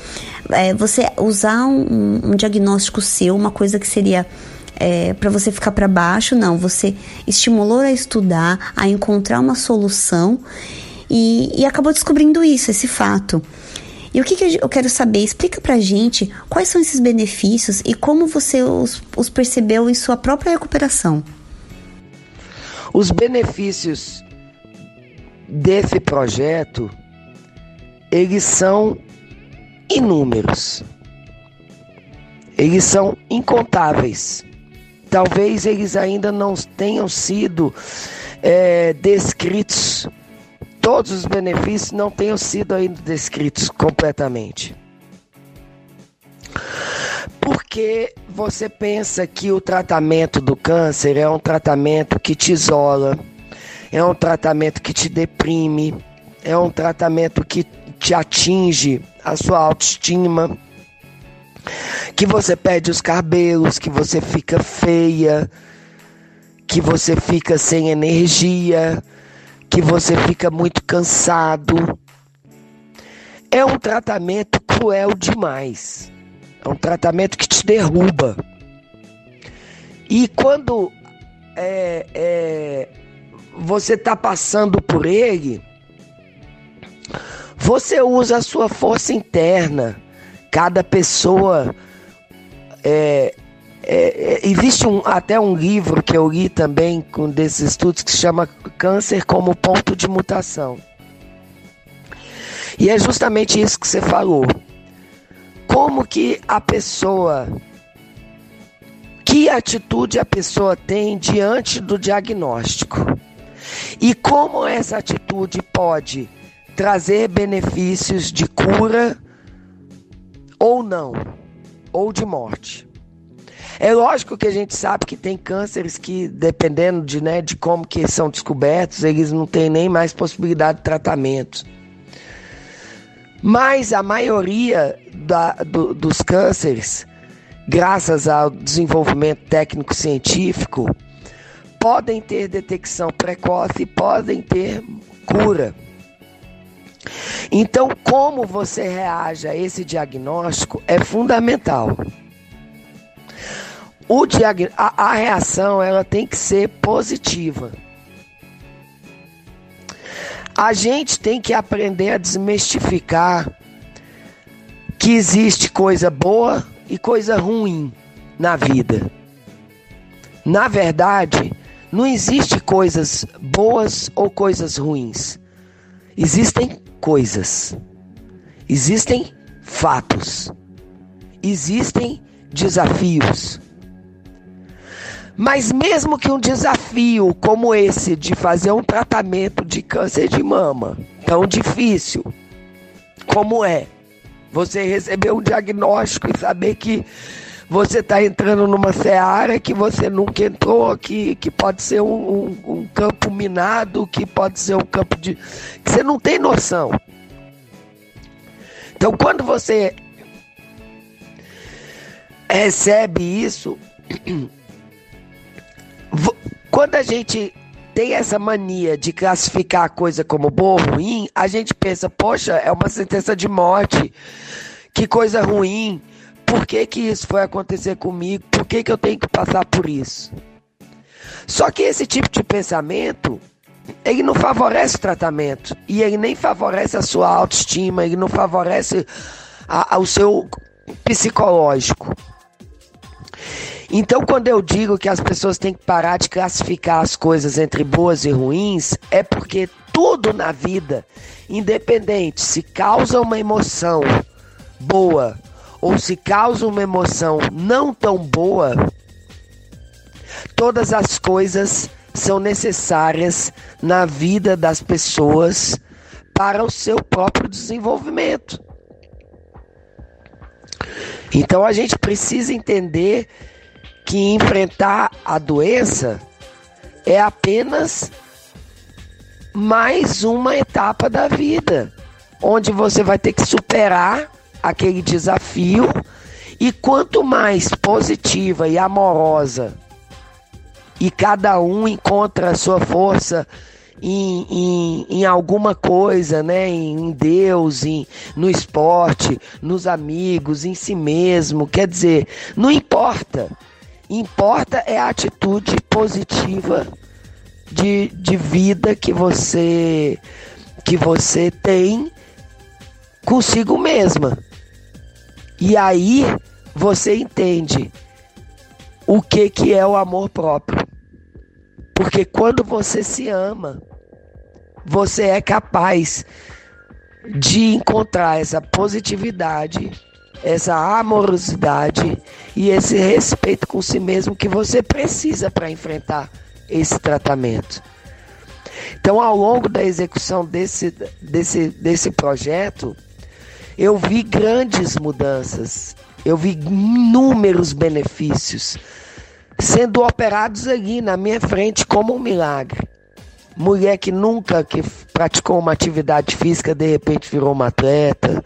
é, 0.48 0.74
você 0.74 1.06
usar 1.18 1.66
um, 1.66 2.30
um, 2.30 2.34
diagnóstico 2.34 3.00
seu, 3.00 3.36
uma 3.36 3.50
coisa 3.50 3.78
que 3.78 3.86
seria 3.86 4.26
é, 4.76 5.12
para 5.14 5.30
você 5.30 5.52
ficar 5.52 5.72
para 5.72 5.86
baixo, 5.86 6.34
não, 6.34 6.56
você 6.56 6.94
estimulou 7.26 7.80
a 7.80 7.92
estudar, 7.92 8.72
a 8.76 8.88
encontrar 8.88 9.40
uma 9.40 9.54
solução 9.54 10.40
e, 11.08 11.60
e 11.60 11.64
acabou 11.64 11.92
descobrindo 11.92 12.42
isso, 12.42 12.70
esse 12.70 12.88
fato. 12.88 13.42
E 14.14 14.20
o 14.20 14.24
que, 14.24 14.36
que 14.36 14.58
eu 14.60 14.68
quero 14.68 14.90
saber? 14.90 15.20
Explica 15.20 15.60
pra 15.60 15.78
gente 15.78 16.30
quais 16.48 16.68
são 16.68 16.80
esses 16.80 17.00
benefícios 17.00 17.80
e 17.84 17.94
como 17.94 18.26
você 18.26 18.62
os, 18.62 19.02
os 19.16 19.28
percebeu 19.30 19.88
em 19.88 19.94
sua 19.94 20.16
própria 20.16 20.52
recuperação. 20.52 21.24
Os 22.92 23.10
benefícios 23.10 24.22
desse 25.48 25.98
projeto, 25.98 26.90
eles 28.10 28.44
são 28.44 28.98
inúmeros. 29.90 30.82
Eles 32.58 32.84
são 32.84 33.16
incontáveis. 33.30 34.44
Talvez 35.12 35.64
eles 35.64 35.94
ainda 35.94 36.32
não 36.32 36.54
tenham 36.54 37.08
sido 37.08 37.72
é, 38.42 38.92
descritos 38.94 40.08
todos 40.82 41.12
os 41.12 41.24
benefícios 41.24 41.92
não 41.92 42.10
tenham 42.10 42.36
sido 42.36 42.74
ainda 42.74 43.00
descritos 43.02 43.70
completamente. 43.70 44.74
Porque 47.40 48.12
você 48.28 48.68
pensa 48.68 49.26
que 49.26 49.52
o 49.52 49.60
tratamento 49.60 50.40
do 50.40 50.56
câncer 50.56 51.16
é 51.16 51.28
um 51.28 51.38
tratamento 51.38 52.18
que 52.18 52.34
te 52.34 52.52
isola, 52.52 53.16
é 53.92 54.02
um 54.02 54.14
tratamento 54.14 54.82
que 54.82 54.92
te 54.92 55.08
deprime, 55.08 55.94
é 56.44 56.56
um 56.58 56.68
tratamento 56.68 57.44
que 57.44 57.64
te 57.98 58.12
atinge 58.12 59.00
a 59.24 59.36
sua 59.36 59.58
autoestima, 59.58 60.58
que 62.16 62.26
você 62.26 62.56
perde 62.56 62.90
os 62.90 63.00
cabelos, 63.00 63.78
que 63.78 63.90
você 63.90 64.20
fica 64.20 64.62
feia, 64.62 65.50
que 66.66 66.80
você 66.80 67.16
fica 67.16 67.58
sem 67.58 67.90
energia, 67.90 69.02
que 69.68 69.80
você 69.80 70.16
fica 70.16 70.50
muito 70.50 70.82
cansado. 70.84 71.98
É 73.50 73.64
um 73.64 73.78
tratamento 73.78 74.60
cruel 74.60 75.14
demais. 75.14 76.10
É 76.64 76.68
um 76.68 76.76
tratamento 76.76 77.36
que 77.36 77.46
te 77.46 77.64
derruba. 77.64 78.36
E 80.08 80.28
quando 80.28 80.92
é, 81.56 82.06
é, 82.14 82.88
você 83.56 83.94
está 83.94 84.14
passando 84.14 84.80
por 84.80 85.06
ele, 85.06 85.62
você 87.56 88.00
usa 88.00 88.38
a 88.38 88.42
sua 88.42 88.68
força 88.68 89.12
interna. 89.12 90.00
Cada 90.52 90.84
pessoa 90.84 91.74
é, 92.84 93.34
é, 93.82 93.94
é, 94.42 94.46
existe 94.46 94.86
um, 94.86 95.00
até 95.04 95.40
um 95.40 95.56
livro 95.56 96.02
que 96.02 96.14
eu 96.14 96.28
li 96.28 96.50
também 96.50 97.00
com 97.00 97.30
desses 97.30 97.70
estudos 97.70 98.02
que 98.02 98.10
se 98.10 98.18
chama 98.18 98.46
Câncer 98.76 99.24
como 99.24 99.56
Ponto 99.56 99.96
de 99.96 100.06
Mutação. 100.06 100.78
E 102.78 102.90
é 102.90 102.98
justamente 102.98 103.58
isso 103.58 103.80
que 103.80 103.88
você 103.88 104.02
falou. 104.02 104.44
Como 105.66 106.06
que 106.06 106.38
a 106.46 106.60
pessoa 106.60 107.48
que 109.24 109.48
atitude 109.48 110.18
a 110.18 110.24
pessoa 110.26 110.76
tem 110.76 111.16
diante 111.16 111.80
do 111.80 111.98
diagnóstico 111.98 112.98
e 113.98 114.14
como 114.14 114.66
essa 114.66 114.98
atitude 114.98 115.62
pode 115.72 116.28
trazer 116.76 117.28
benefícios 117.28 118.30
de 118.30 118.46
cura 118.46 119.16
ou 120.62 120.80
não, 120.80 121.12
ou 121.92 122.12
de 122.12 122.24
morte. 122.24 122.88
É 123.80 123.92
lógico 123.92 124.38
que 124.38 124.46
a 124.46 124.50
gente 124.52 124.76
sabe 124.76 125.04
que 125.04 125.16
tem 125.16 125.36
cânceres 125.36 125.98
que, 125.98 126.28
dependendo 126.28 127.04
de, 127.04 127.20
né, 127.20 127.42
de 127.42 127.56
como 127.56 127.84
que 127.84 128.06
são 128.06 128.30
descobertos, 128.30 129.02
eles 129.02 129.32
não 129.32 129.44
têm 129.44 129.68
nem 129.68 129.88
mais 129.88 130.12
possibilidade 130.12 130.78
de 130.78 130.84
tratamento. 130.84 131.64
Mas 133.42 133.92
a 133.92 134.04
maioria 134.04 134.96
da, 135.12 135.54
do, 135.64 135.92
dos 135.92 136.22
cânceres, 136.22 137.08
graças 137.66 138.28
ao 138.28 138.48
desenvolvimento 138.48 139.40
técnico-científico, 139.48 140.94
podem 141.80 142.20
ter 142.20 142.46
detecção 142.46 143.10
precoce 143.10 143.82
e 143.82 143.86
podem 143.86 144.40
ter 144.40 144.80
cura. 145.26 145.74
Então, 147.50 147.88
como 148.04 148.46
você 148.46 148.88
reage 148.88 149.48
a 149.48 149.56
esse 149.56 149.84
diagnóstico 149.84 150.82
é 150.86 151.02
fundamental. 151.02 151.96
O 154.08 154.26
diag... 154.26 154.70
a, 154.76 155.10
a 155.10 155.14
reação 155.14 155.82
ela 155.82 156.04
tem 156.04 156.26
que 156.26 156.36
ser 156.36 156.68
positiva. 156.68 157.72
A 160.56 160.72
gente 160.72 161.18
tem 161.18 161.40
que 161.40 161.54
aprender 161.54 162.10
a 162.10 162.18
desmistificar 162.18 163.50
que 164.98 165.12
existe 165.12 165.70
coisa 165.70 166.10
boa 166.10 166.64
e 166.88 166.98
coisa 166.98 167.36
ruim 167.36 167.92
na 168.38 168.54
vida. 168.54 169.10
Na 170.44 170.68
verdade, 170.68 171.52
não 171.90 172.06
existe 172.06 172.60
coisas 172.60 173.24
boas 173.40 174.10
ou 174.14 174.30
coisas 174.30 174.76
ruins. 174.76 175.38
Existem 176.16 176.81
coisas. 177.02 177.76
Existem 178.68 179.34
fatos. 179.60 180.50
Existem 181.42 182.22
desafios. 182.48 183.60
Mas 185.36 185.72
mesmo 185.72 186.16
que 186.16 186.30
um 186.30 186.38
desafio 186.38 187.34
como 187.34 187.74
esse 187.74 188.14
de 188.14 188.34
fazer 188.36 188.70
um 188.70 188.84
tratamento 188.84 189.64
de 189.64 189.82
câncer 189.82 190.28
de 190.28 190.42
mama, 190.42 190.96
tão 191.26 191.44
difícil 191.46 192.24
como 193.26 193.64
é, 193.64 193.86
você 194.52 194.84
receber 194.84 195.32
um 195.32 195.42
diagnóstico 195.42 196.28
e 196.32 196.38
saber 196.38 196.76
que 196.76 197.04
você 197.72 198.00
está 198.00 198.22
entrando 198.22 198.68
numa 198.68 198.92
seara 198.92 199.58
que 199.58 199.72
você 199.72 200.10
nunca 200.10 200.44
entrou, 200.44 200.96
que, 200.98 201.34
que 201.36 201.50
pode 201.50 201.80
ser 201.80 202.02
um, 202.02 202.06
um, 202.06 202.58
um, 202.66 202.86
campo 202.88 203.30
minado, 203.30 204.06
que 204.06 204.26
pode 204.26 204.60
ser 204.60 204.76
um 204.76 204.84
campo 204.84 205.16
de. 205.16 205.36
que 205.82 205.90
você 205.90 206.02
não 206.02 206.20
tem 206.20 206.38
noção. 206.38 206.90
Então, 208.94 209.16
quando 209.16 209.42
você 209.42 209.96
recebe 212.48 213.22
isso, 213.22 213.78
quando 216.70 216.94
a 216.96 217.02
gente 217.02 217.54
tem 217.94 218.12
essa 218.12 218.38
mania 218.38 218.98
de 218.98 219.14
classificar 219.14 219.84
a 219.84 219.88
coisa 219.88 220.22
como 220.22 220.50
boa 220.50 220.72
ou 220.72 220.94
ruim, 220.94 221.26
a 221.34 221.46
gente 221.46 221.72
pensa, 221.72 222.10
poxa, 222.10 222.52
é 222.52 222.70
uma 222.70 222.90
sentença 222.90 223.34
de 223.34 223.48
morte, 223.48 224.12
que 224.92 225.06
coisa 225.06 225.40
ruim 225.40 226.02
por 226.52 226.66
que, 226.66 226.86
que 226.86 227.00
isso 227.00 227.26
foi 227.26 227.40
acontecer 227.40 227.96
comigo? 227.96 228.44
Por 228.50 228.66
que, 228.66 228.84
que 228.84 228.92
eu 228.92 228.98
tenho 228.98 229.18
que 229.18 229.26
passar 229.26 229.64
por 229.64 229.88
isso? 229.88 230.30
Só 231.46 231.70
que 231.70 231.82
esse 231.82 232.06
tipo 232.06 232.28
de 232.28 232.42
pensamento, 232.42 233.40
ele 234.04 234.22
não 234.22 234.34
favorece 234.34 234.96
o 234.96 234.98
tratamento. 234.98 235.74
E 235.88 236.02
ele 236.02 236.18
nem 236.18 236.34
favorece 236.34 236.94
a 236.94 237.00
sua 237.00 237.26
autoestima, 237.26 238.04
ele 238.04 238.16
não 238.16 238.28
favorece 238.28 239.06
o 239.98 240.04
seu 240.04 240.46
psicológico. 241.02 242.14
Então, 243.90 244.20
quando 244.20 244.48
eu 244.48 244.60
digo 244.60 244.98
que 244.98 245.08
as 245.08 245.20
pessoas 245.20 245.56
têm 245.56 245.72
que 245.72 245.82
parar 245.86 246.18
de 246.18 246.28
classificar 246.28 247.00
as 247.02 247.16
coisas 247.16 247.56
entre 247.56 247.82
boas 247.82 248.26
e 248.26 248.30
ruins, 248.30 248.94
é 249.10 249.22
porque 249.22 249.70
tudo 249.90 250.34
na 250.34 250.52
vida, 250.52 251.02
independente 251.48 252.42
se 252.42 252.62
causa 252.62 253.22
uma 253.22 253.38
emoção 253.38 254.02
boa 254.78 255.34
ou 255.82 255.98
se 255.98 256.16
causa 256.16 256.64
uma 256.64 256.80
emoção 256.80 257.40
não 257.50 257.92
tão 257.92 258.16
boa, 258.16 258.76
todas 260.54 260.92
as 260.92 261.18
coisas 261.18 261.90
são 262.14 262.38
necessárias 262.38 263.52
na 263.82 264.06
vida 264.06 264.56
das 264.56 264.80
pessoas 264.80 265.76
para 266.32 266.62
o 266.62 266.70
seu 266.70 267.02
próprio 267.02 267.48
desenvolvimento. 267.48 268.62
Então 271.34 271.64
a 271.64 271.72
gente 271.72 271.98
precisa 271.98 272.54
entender 272.54 273.26
que 274.06 274.34
enfrentar 274.34 275.10
a 275.24 275.38
doença 275.38 276.20
é 277.04 277.20
apenas 277.20 278.12
mais 279.52 280.22
uma 280.22 280.56
etapa 280.56 281.10
da 281.10 281.26
vida, 281.26 281.92
onde 282.40 282.70
você 282.70 283.02
vai 283.02 283.18
ter 283.18 283.32
que 283.32 283.44
superar 283.44 284.30
aquele 284.62 285.02
desafio 285.02 285.88
e 286.60 286.70
quanto 286.70 287.22
mais 287.22 287.68
positiva 287.68 288.68
e 288.68 288.78
amorosa 288.78 289.74
e 291.02 291.10
cada 291.10 291.60
um 291.60 291.88
encontra 291.88 292.50
a 292.50 292.54
sua 292.54 292.78
força 292.78 293.44
em, 294.00 294.46
em, 294.48 295.06
em, 295.10 295.24
alguma 295.24 295.74
coisa, 295.74 296.44
né? 296.44 296.68
Em 296.68 297.10
Deus, 297.10 297.84
em, 297.84 298.06
no 298.36 298.48
esporte, 298.48 299.36
nos 299.60 299.88
amigos, 299.88 300.64
em 300.64 300.74
si 300.74 300.94
mesmo. 300.94 301.66
Quer 301.66 301.88
dizer, 301.88 302.28
não 302.56 302.70
importa. 302.70 303.50
Importa 304.08 304.84
é 304.86 304.96
a 304.96 305.08
atitude 305.08 305.74
positiva 305.90 306.86
de, 307.70 308.08
de 308.14 308.36
vida 308.36 308.94
que 308.94 309.12
você 309.12 310.16
que 310.84 310.96
você 310.96 311.50
tem 311.50 312.12
consigo 313.24 313.76
mesma. 313.76 314.38
E 315.64 315.76
aí 315.76 316.24
você 316.74 317.14
entende 317.14 317.92
o 319.06 319.22
que, 319.22 319.48
que 319.48 319.72
é 319.72 319.86
o 319.86 319.94
amor 319.94 320.28
próprio. 320.28 320.84
Porque 321.94 322.24
quando 322.24 322.64
você 322.64 323.04
se 323.04 323.28
ama, 323.28 323.80
você 324.84 325.28
é 325.28 325.40
capaz 325.40 326.26
de 327.38 327.74
encontrar 327.74 328.40
essa 328.40 328.60
positividade, 328.60 329.92
essa 330.42 330.74
amorosidade 330.98 332.20
e 332.56 332.70
esse 332.70 332.96
respeito 332.96 333.64
com 333.64 333.80
si 333.80 334.00
mesmo 334.00 334.34
que 334.34 334.48
você 334.48 334.82
precisa 334.82 335.48
para 335.48 335.70
enfrentar 335.70 336.28
esse 336.68 336.98
tratamento. 336.98 337.80
Então, 338.96 339.20
ao 339.20 339.36
longo 339.36 339.68
da 339.68 339.84
execução 339.84 340.44
desse, 340.44 340.92
desse, 341.20 341.68
desse 341.68 342.10
projeto, 342.10 342.96
eu 343.82 343.98
vi 343.98 344.22
grandes 344.22 344.96
mudanças, 344.96 345.96
eu 346.24 346.36
vi 346.36 346.52
inúmeros 346.52 347.72
benefícios 347.72 348.78
sendo 349.58 350.04
operados 350.04 350.68
ali 350.68 351.00
na 351.00 351.16
minha 351.16 351.40
frente 351.40 351.84
como 351.84 352.14
um 352.14 352.18
milagre. 352.20 352.88
Mulher 353.56 353.98
que 353.98 354.12
nunca 354.12 354.62
que 354.62 354.84
praticou 355.12 355.58
uma 355.58 355.72
atividade 355.72 356.36
física, 356.36 356.76
de 356.76 356.86
repente 356.86 357.28
virou 357.28 357.50
uma 357.50 357.66
atleta. 357.66 358.42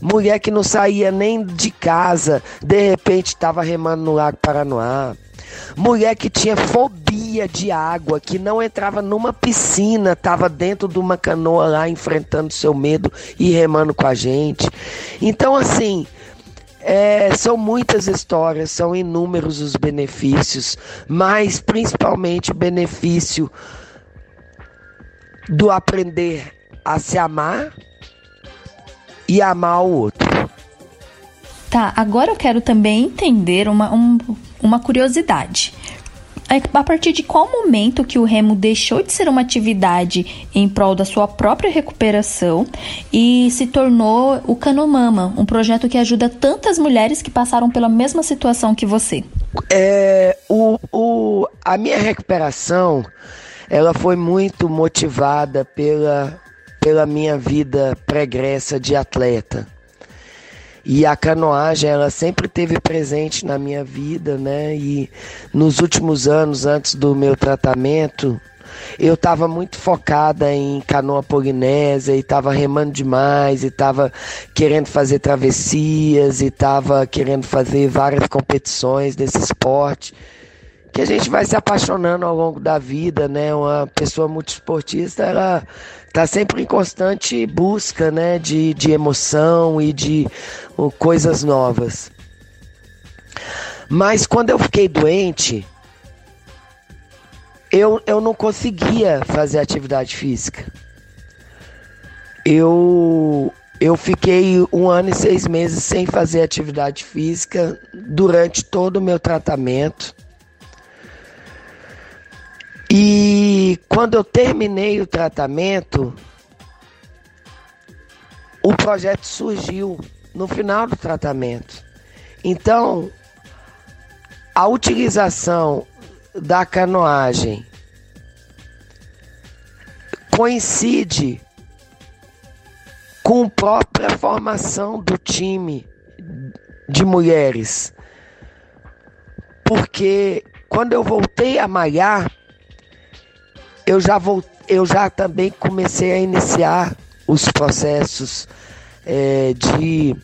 Mulher 0.00 0.38
que 0.38 0.52
não 0.52 0.62
saía 0.62 1.10
nem 1.10 1.44
de 1.44 1.72
casa, 1.72 2.40
de 2.64 2.90
repente 2.90 3.28
estava 3.28 3.62
remando 3.62 4.04
no 4.04 4.12
Lago 4.12 4.38
Paranoá. 4.40 5.16
Mulher 5.76 6.14
que 6.14 6.30
tinha 6.30 6.56
fobia 6.56 7.48
de 7.48 7.70
água, 7.70 8.20
que 8.20 8.38
não 8.38 8.62
entrava 8.62 9.02
numa 9.02 9.32
piscina, 9.32 10.12
estava 10.12 10.48
dentro 10.48 10.88
de 10.88 10.98
uma 10.98 11.16
canoa 11.16 11.66
lá 11.66 11.88
enfrentando 11.88 12.52
seu 12.52 12.72
medo 12.74 13.12
e 13.38 13.50
remando 13.50 13.94
com 13.94 14.06
a 14.06 14.14
gente. 14.14 14.68
Então, 15.20 15.54
assim, 15.54 16.06
é, 16.80 17.34
são 17.34 17.56
muitas 17.56 18.06
histórias, 18.06 18.70
são 18.70 18.94
inúmeros 18.94 19.60
os 19.60 19.74
benefícios, 19.74 20.78
mas 21.08 21.60
principalmente 21.60 22.52
o 22.52 22.54
benefício 22.54 23.50
do 25.48 25.70
aprender 25.70 26.52
a 26.84 26.98
se 26.98 27.18
amar 27.18 27.72
e 29.28 29.42
amar 29.42 29.82
o 29.82 29.90
outro. 29.90 30.28
Tá, 31.68 31.92
agora 31.96 32.30
eu 32.30 32.36
quero 32.36 32.60
também 32.60 33.04
entender 33.04 33.68
uma, 33.68 33.92
um, 33.92 34.18
uma 34.62 34.80
curiosidade. 34.80 35.72
É, 36.48 36.62
a 36.72 36.84
partir 36.84 37.12
de 37.12 37.24
qual 37.24 37.50
momento 37.50 38.04
que 38.04 38.20
o 38.20 38.24
remo 38.24 38.54
deixou 38.54 39.02
de 39.02 39.12
ser 39.12 39.28
uma 39.28 39.40
atividade 39.40 40.48
em 40.54 40.68
prol 40.68 40.94
da 40.94 41.04
sua 41.04 41.26
própria 41.26 41.68
recuperação 41.68 42.64
e 43.12 43.50
se 43.50 43.66
tornou 43.66 44.40
o 44.46 44.54
Canomama, 44.54 45.34
um 45.36 45.44
projeto 45.44 45.88
que 45.88 45.98
ajuda 45.98 46.28
tantas 46.28 46.78
mulheres 46.78 47.20
que 47.20 47.32
passaram 47.32 47.68
pela 47.68 47.88
mesma 47.88 48.22
situação 48.22 48.76
que 48.76 48.86
você? 48.86 49.24
É, 49.68 50.38
o, 50.48 50.78
o, 50.92 51.48
a 51.64 51.76
minha 51.76 51.98
recuperação 51.98 53.04
ela 53.68 53.92
foi 53.92 54.14
muito 54.14 54.68
motivada 54.68 55.64
pela, 55.64 56.40
pela 56.80 57.04
minha 57.06 57.36
vida 57.36 57.96
pregressa 58.06 58.78
de 58.78 58.94
atleta. 58.94 59.66
E 60.88 61.04
a 61.04 61.16
canoagem, 61.16 61.90
ela 61.90 62.10
sempre 62.10 62.46
teve 62.46 62.78
presente 62.80 63.44
na 63.44 63.58
minha 63.58 63.82
vida, 63.82 64.38
né? 64.38 64.76
E 64.76 65.10
nos 65.52 65.80
últimos 65.80 66.28
anos, 66.28 66.64
antes 66.64 66.94
do 66.94 67.12
meu 67.12 67.36
tratamento, 67.36 68.40
eu 68.96 69.14
estava 69.14 69.48
muito 69.48 69.76
focada 69.78 70.52
em 70.52 70.80
canoa 70.86 71.24
polinésia 71.24 72.14
e 72.14 72.20
estava 72.20 72.52
remando 72.52 72.92
demais 72.92 73.64
e 73.64 73.66
estava 73.66 74.12
querendo 74.54 74.86
fazer 74.86 75.18
travessias 75.18 76.40
e 76.40 76.46
estava 76.46 77.04
querendo 77.04 77.44
fazer 77.44 77.88
várias 77.88 78.28
competições 78.28 79.16
desse 79.16 79.38
esporte 79.38 80.14
que 80.92 81.02
a 81.02 81.04
gente 81.04 81.28
vai 81.28 81.44
se 81.44 81.54
apaixonando 81.54 82.24
ao 82.24 82.34
longo 82.34 82.58
da 82.58 82.78
vida, 82.78 83.28
né? 83.28 83.54
Uma 83.54 83.86
pessoa 83.92 84.26
multiesportista, 84.28 85.24
ela 85.24 85.62
tá 86.16 86.26
sempre 86.26 86.62
em 86.62 86.64
constante 86.64 87.44
busca, 87.44 88.10
né? 88.10 88.38
De, 88.38 88.72
de 88.72 88.90
emoção 88.90 89.78
e 89.78 89.92
de 89.92 90.26
uh, 90.74 90.90
coisas 90.92 91.44
novas. 91.44 92.10
Mas 93.86 94.26
quando 94.26 94.48
eu 94.48 94.58
fiquei 94.58 94.88
doente, 94.88 95.66
eu, 97.70 98.00
eu 98.06 98.18
não 98.18 98.32
conseguia 98.32 99.20
fazer 99.26 99.58
atividade 99.58 100.16
física. 100.16 100.64
Eu, 102.46 103.52
eu 103.78 103.94
fiquei 103.94 104.66
um 104.72 104.88
ano 104.88 105.10
e 105.10 105.14
seis 105.14 105.46
meses 105.46 105.84
sem 105.84 106.06
fazer 106.06 106.40
atividade 106.40 107.04
física 107.04 107.78
durante 107.92 108.64
todo 108.64 108.96
o 108.96 109.02
meu 109.02 109.20
tratamento. 109.20 110.14
E 112.98 113.78
quando 113.90 114.14
eu 114.14 114.24
terminei 114.24 115.02
o 115.02 115.06
tratamento, 115.06 116.14
o 118.62 118.74
projeto 118.74 119.26
surgiu 119.26 120.00
no 120.34 120.48
final 120.48 120.86
do 120.86 120.96
tratamento. 120.96 121.84
Então, 122.42 123.10
a 124.54 124.66
utilização 124.66 125.86
da 126.34 126.64
canoagem 126.64 127.66
coincide 130.34 131.38
com 133.22 133.44
a 133.44 133.50
própria 133.50 134.08
formação 134.16 135.02
do 135.02 135.18
time 135.18 135.86
de 136.88 137.04
mulheres. 137.04 137.92
Porque 139.66 140.42
quando 140.66 140.94
eu 140.94 141.04
voltei 141.04 141.58
a 141.58 141.68
malhar, 141.68 142.32
eu 143.86 144.00
já, 144.00 144.18
vou, 144.18 144.44
eu 144.68 144.84
já 144.84 145.08
também 145.08 145.50
comecei 145.50 146.12
a 146.12 146.18
iniciar 146.18 146.96
os 147.26 147.48
processos 147.48 148.48
é, 149.04 149.54
de 149.54 150.16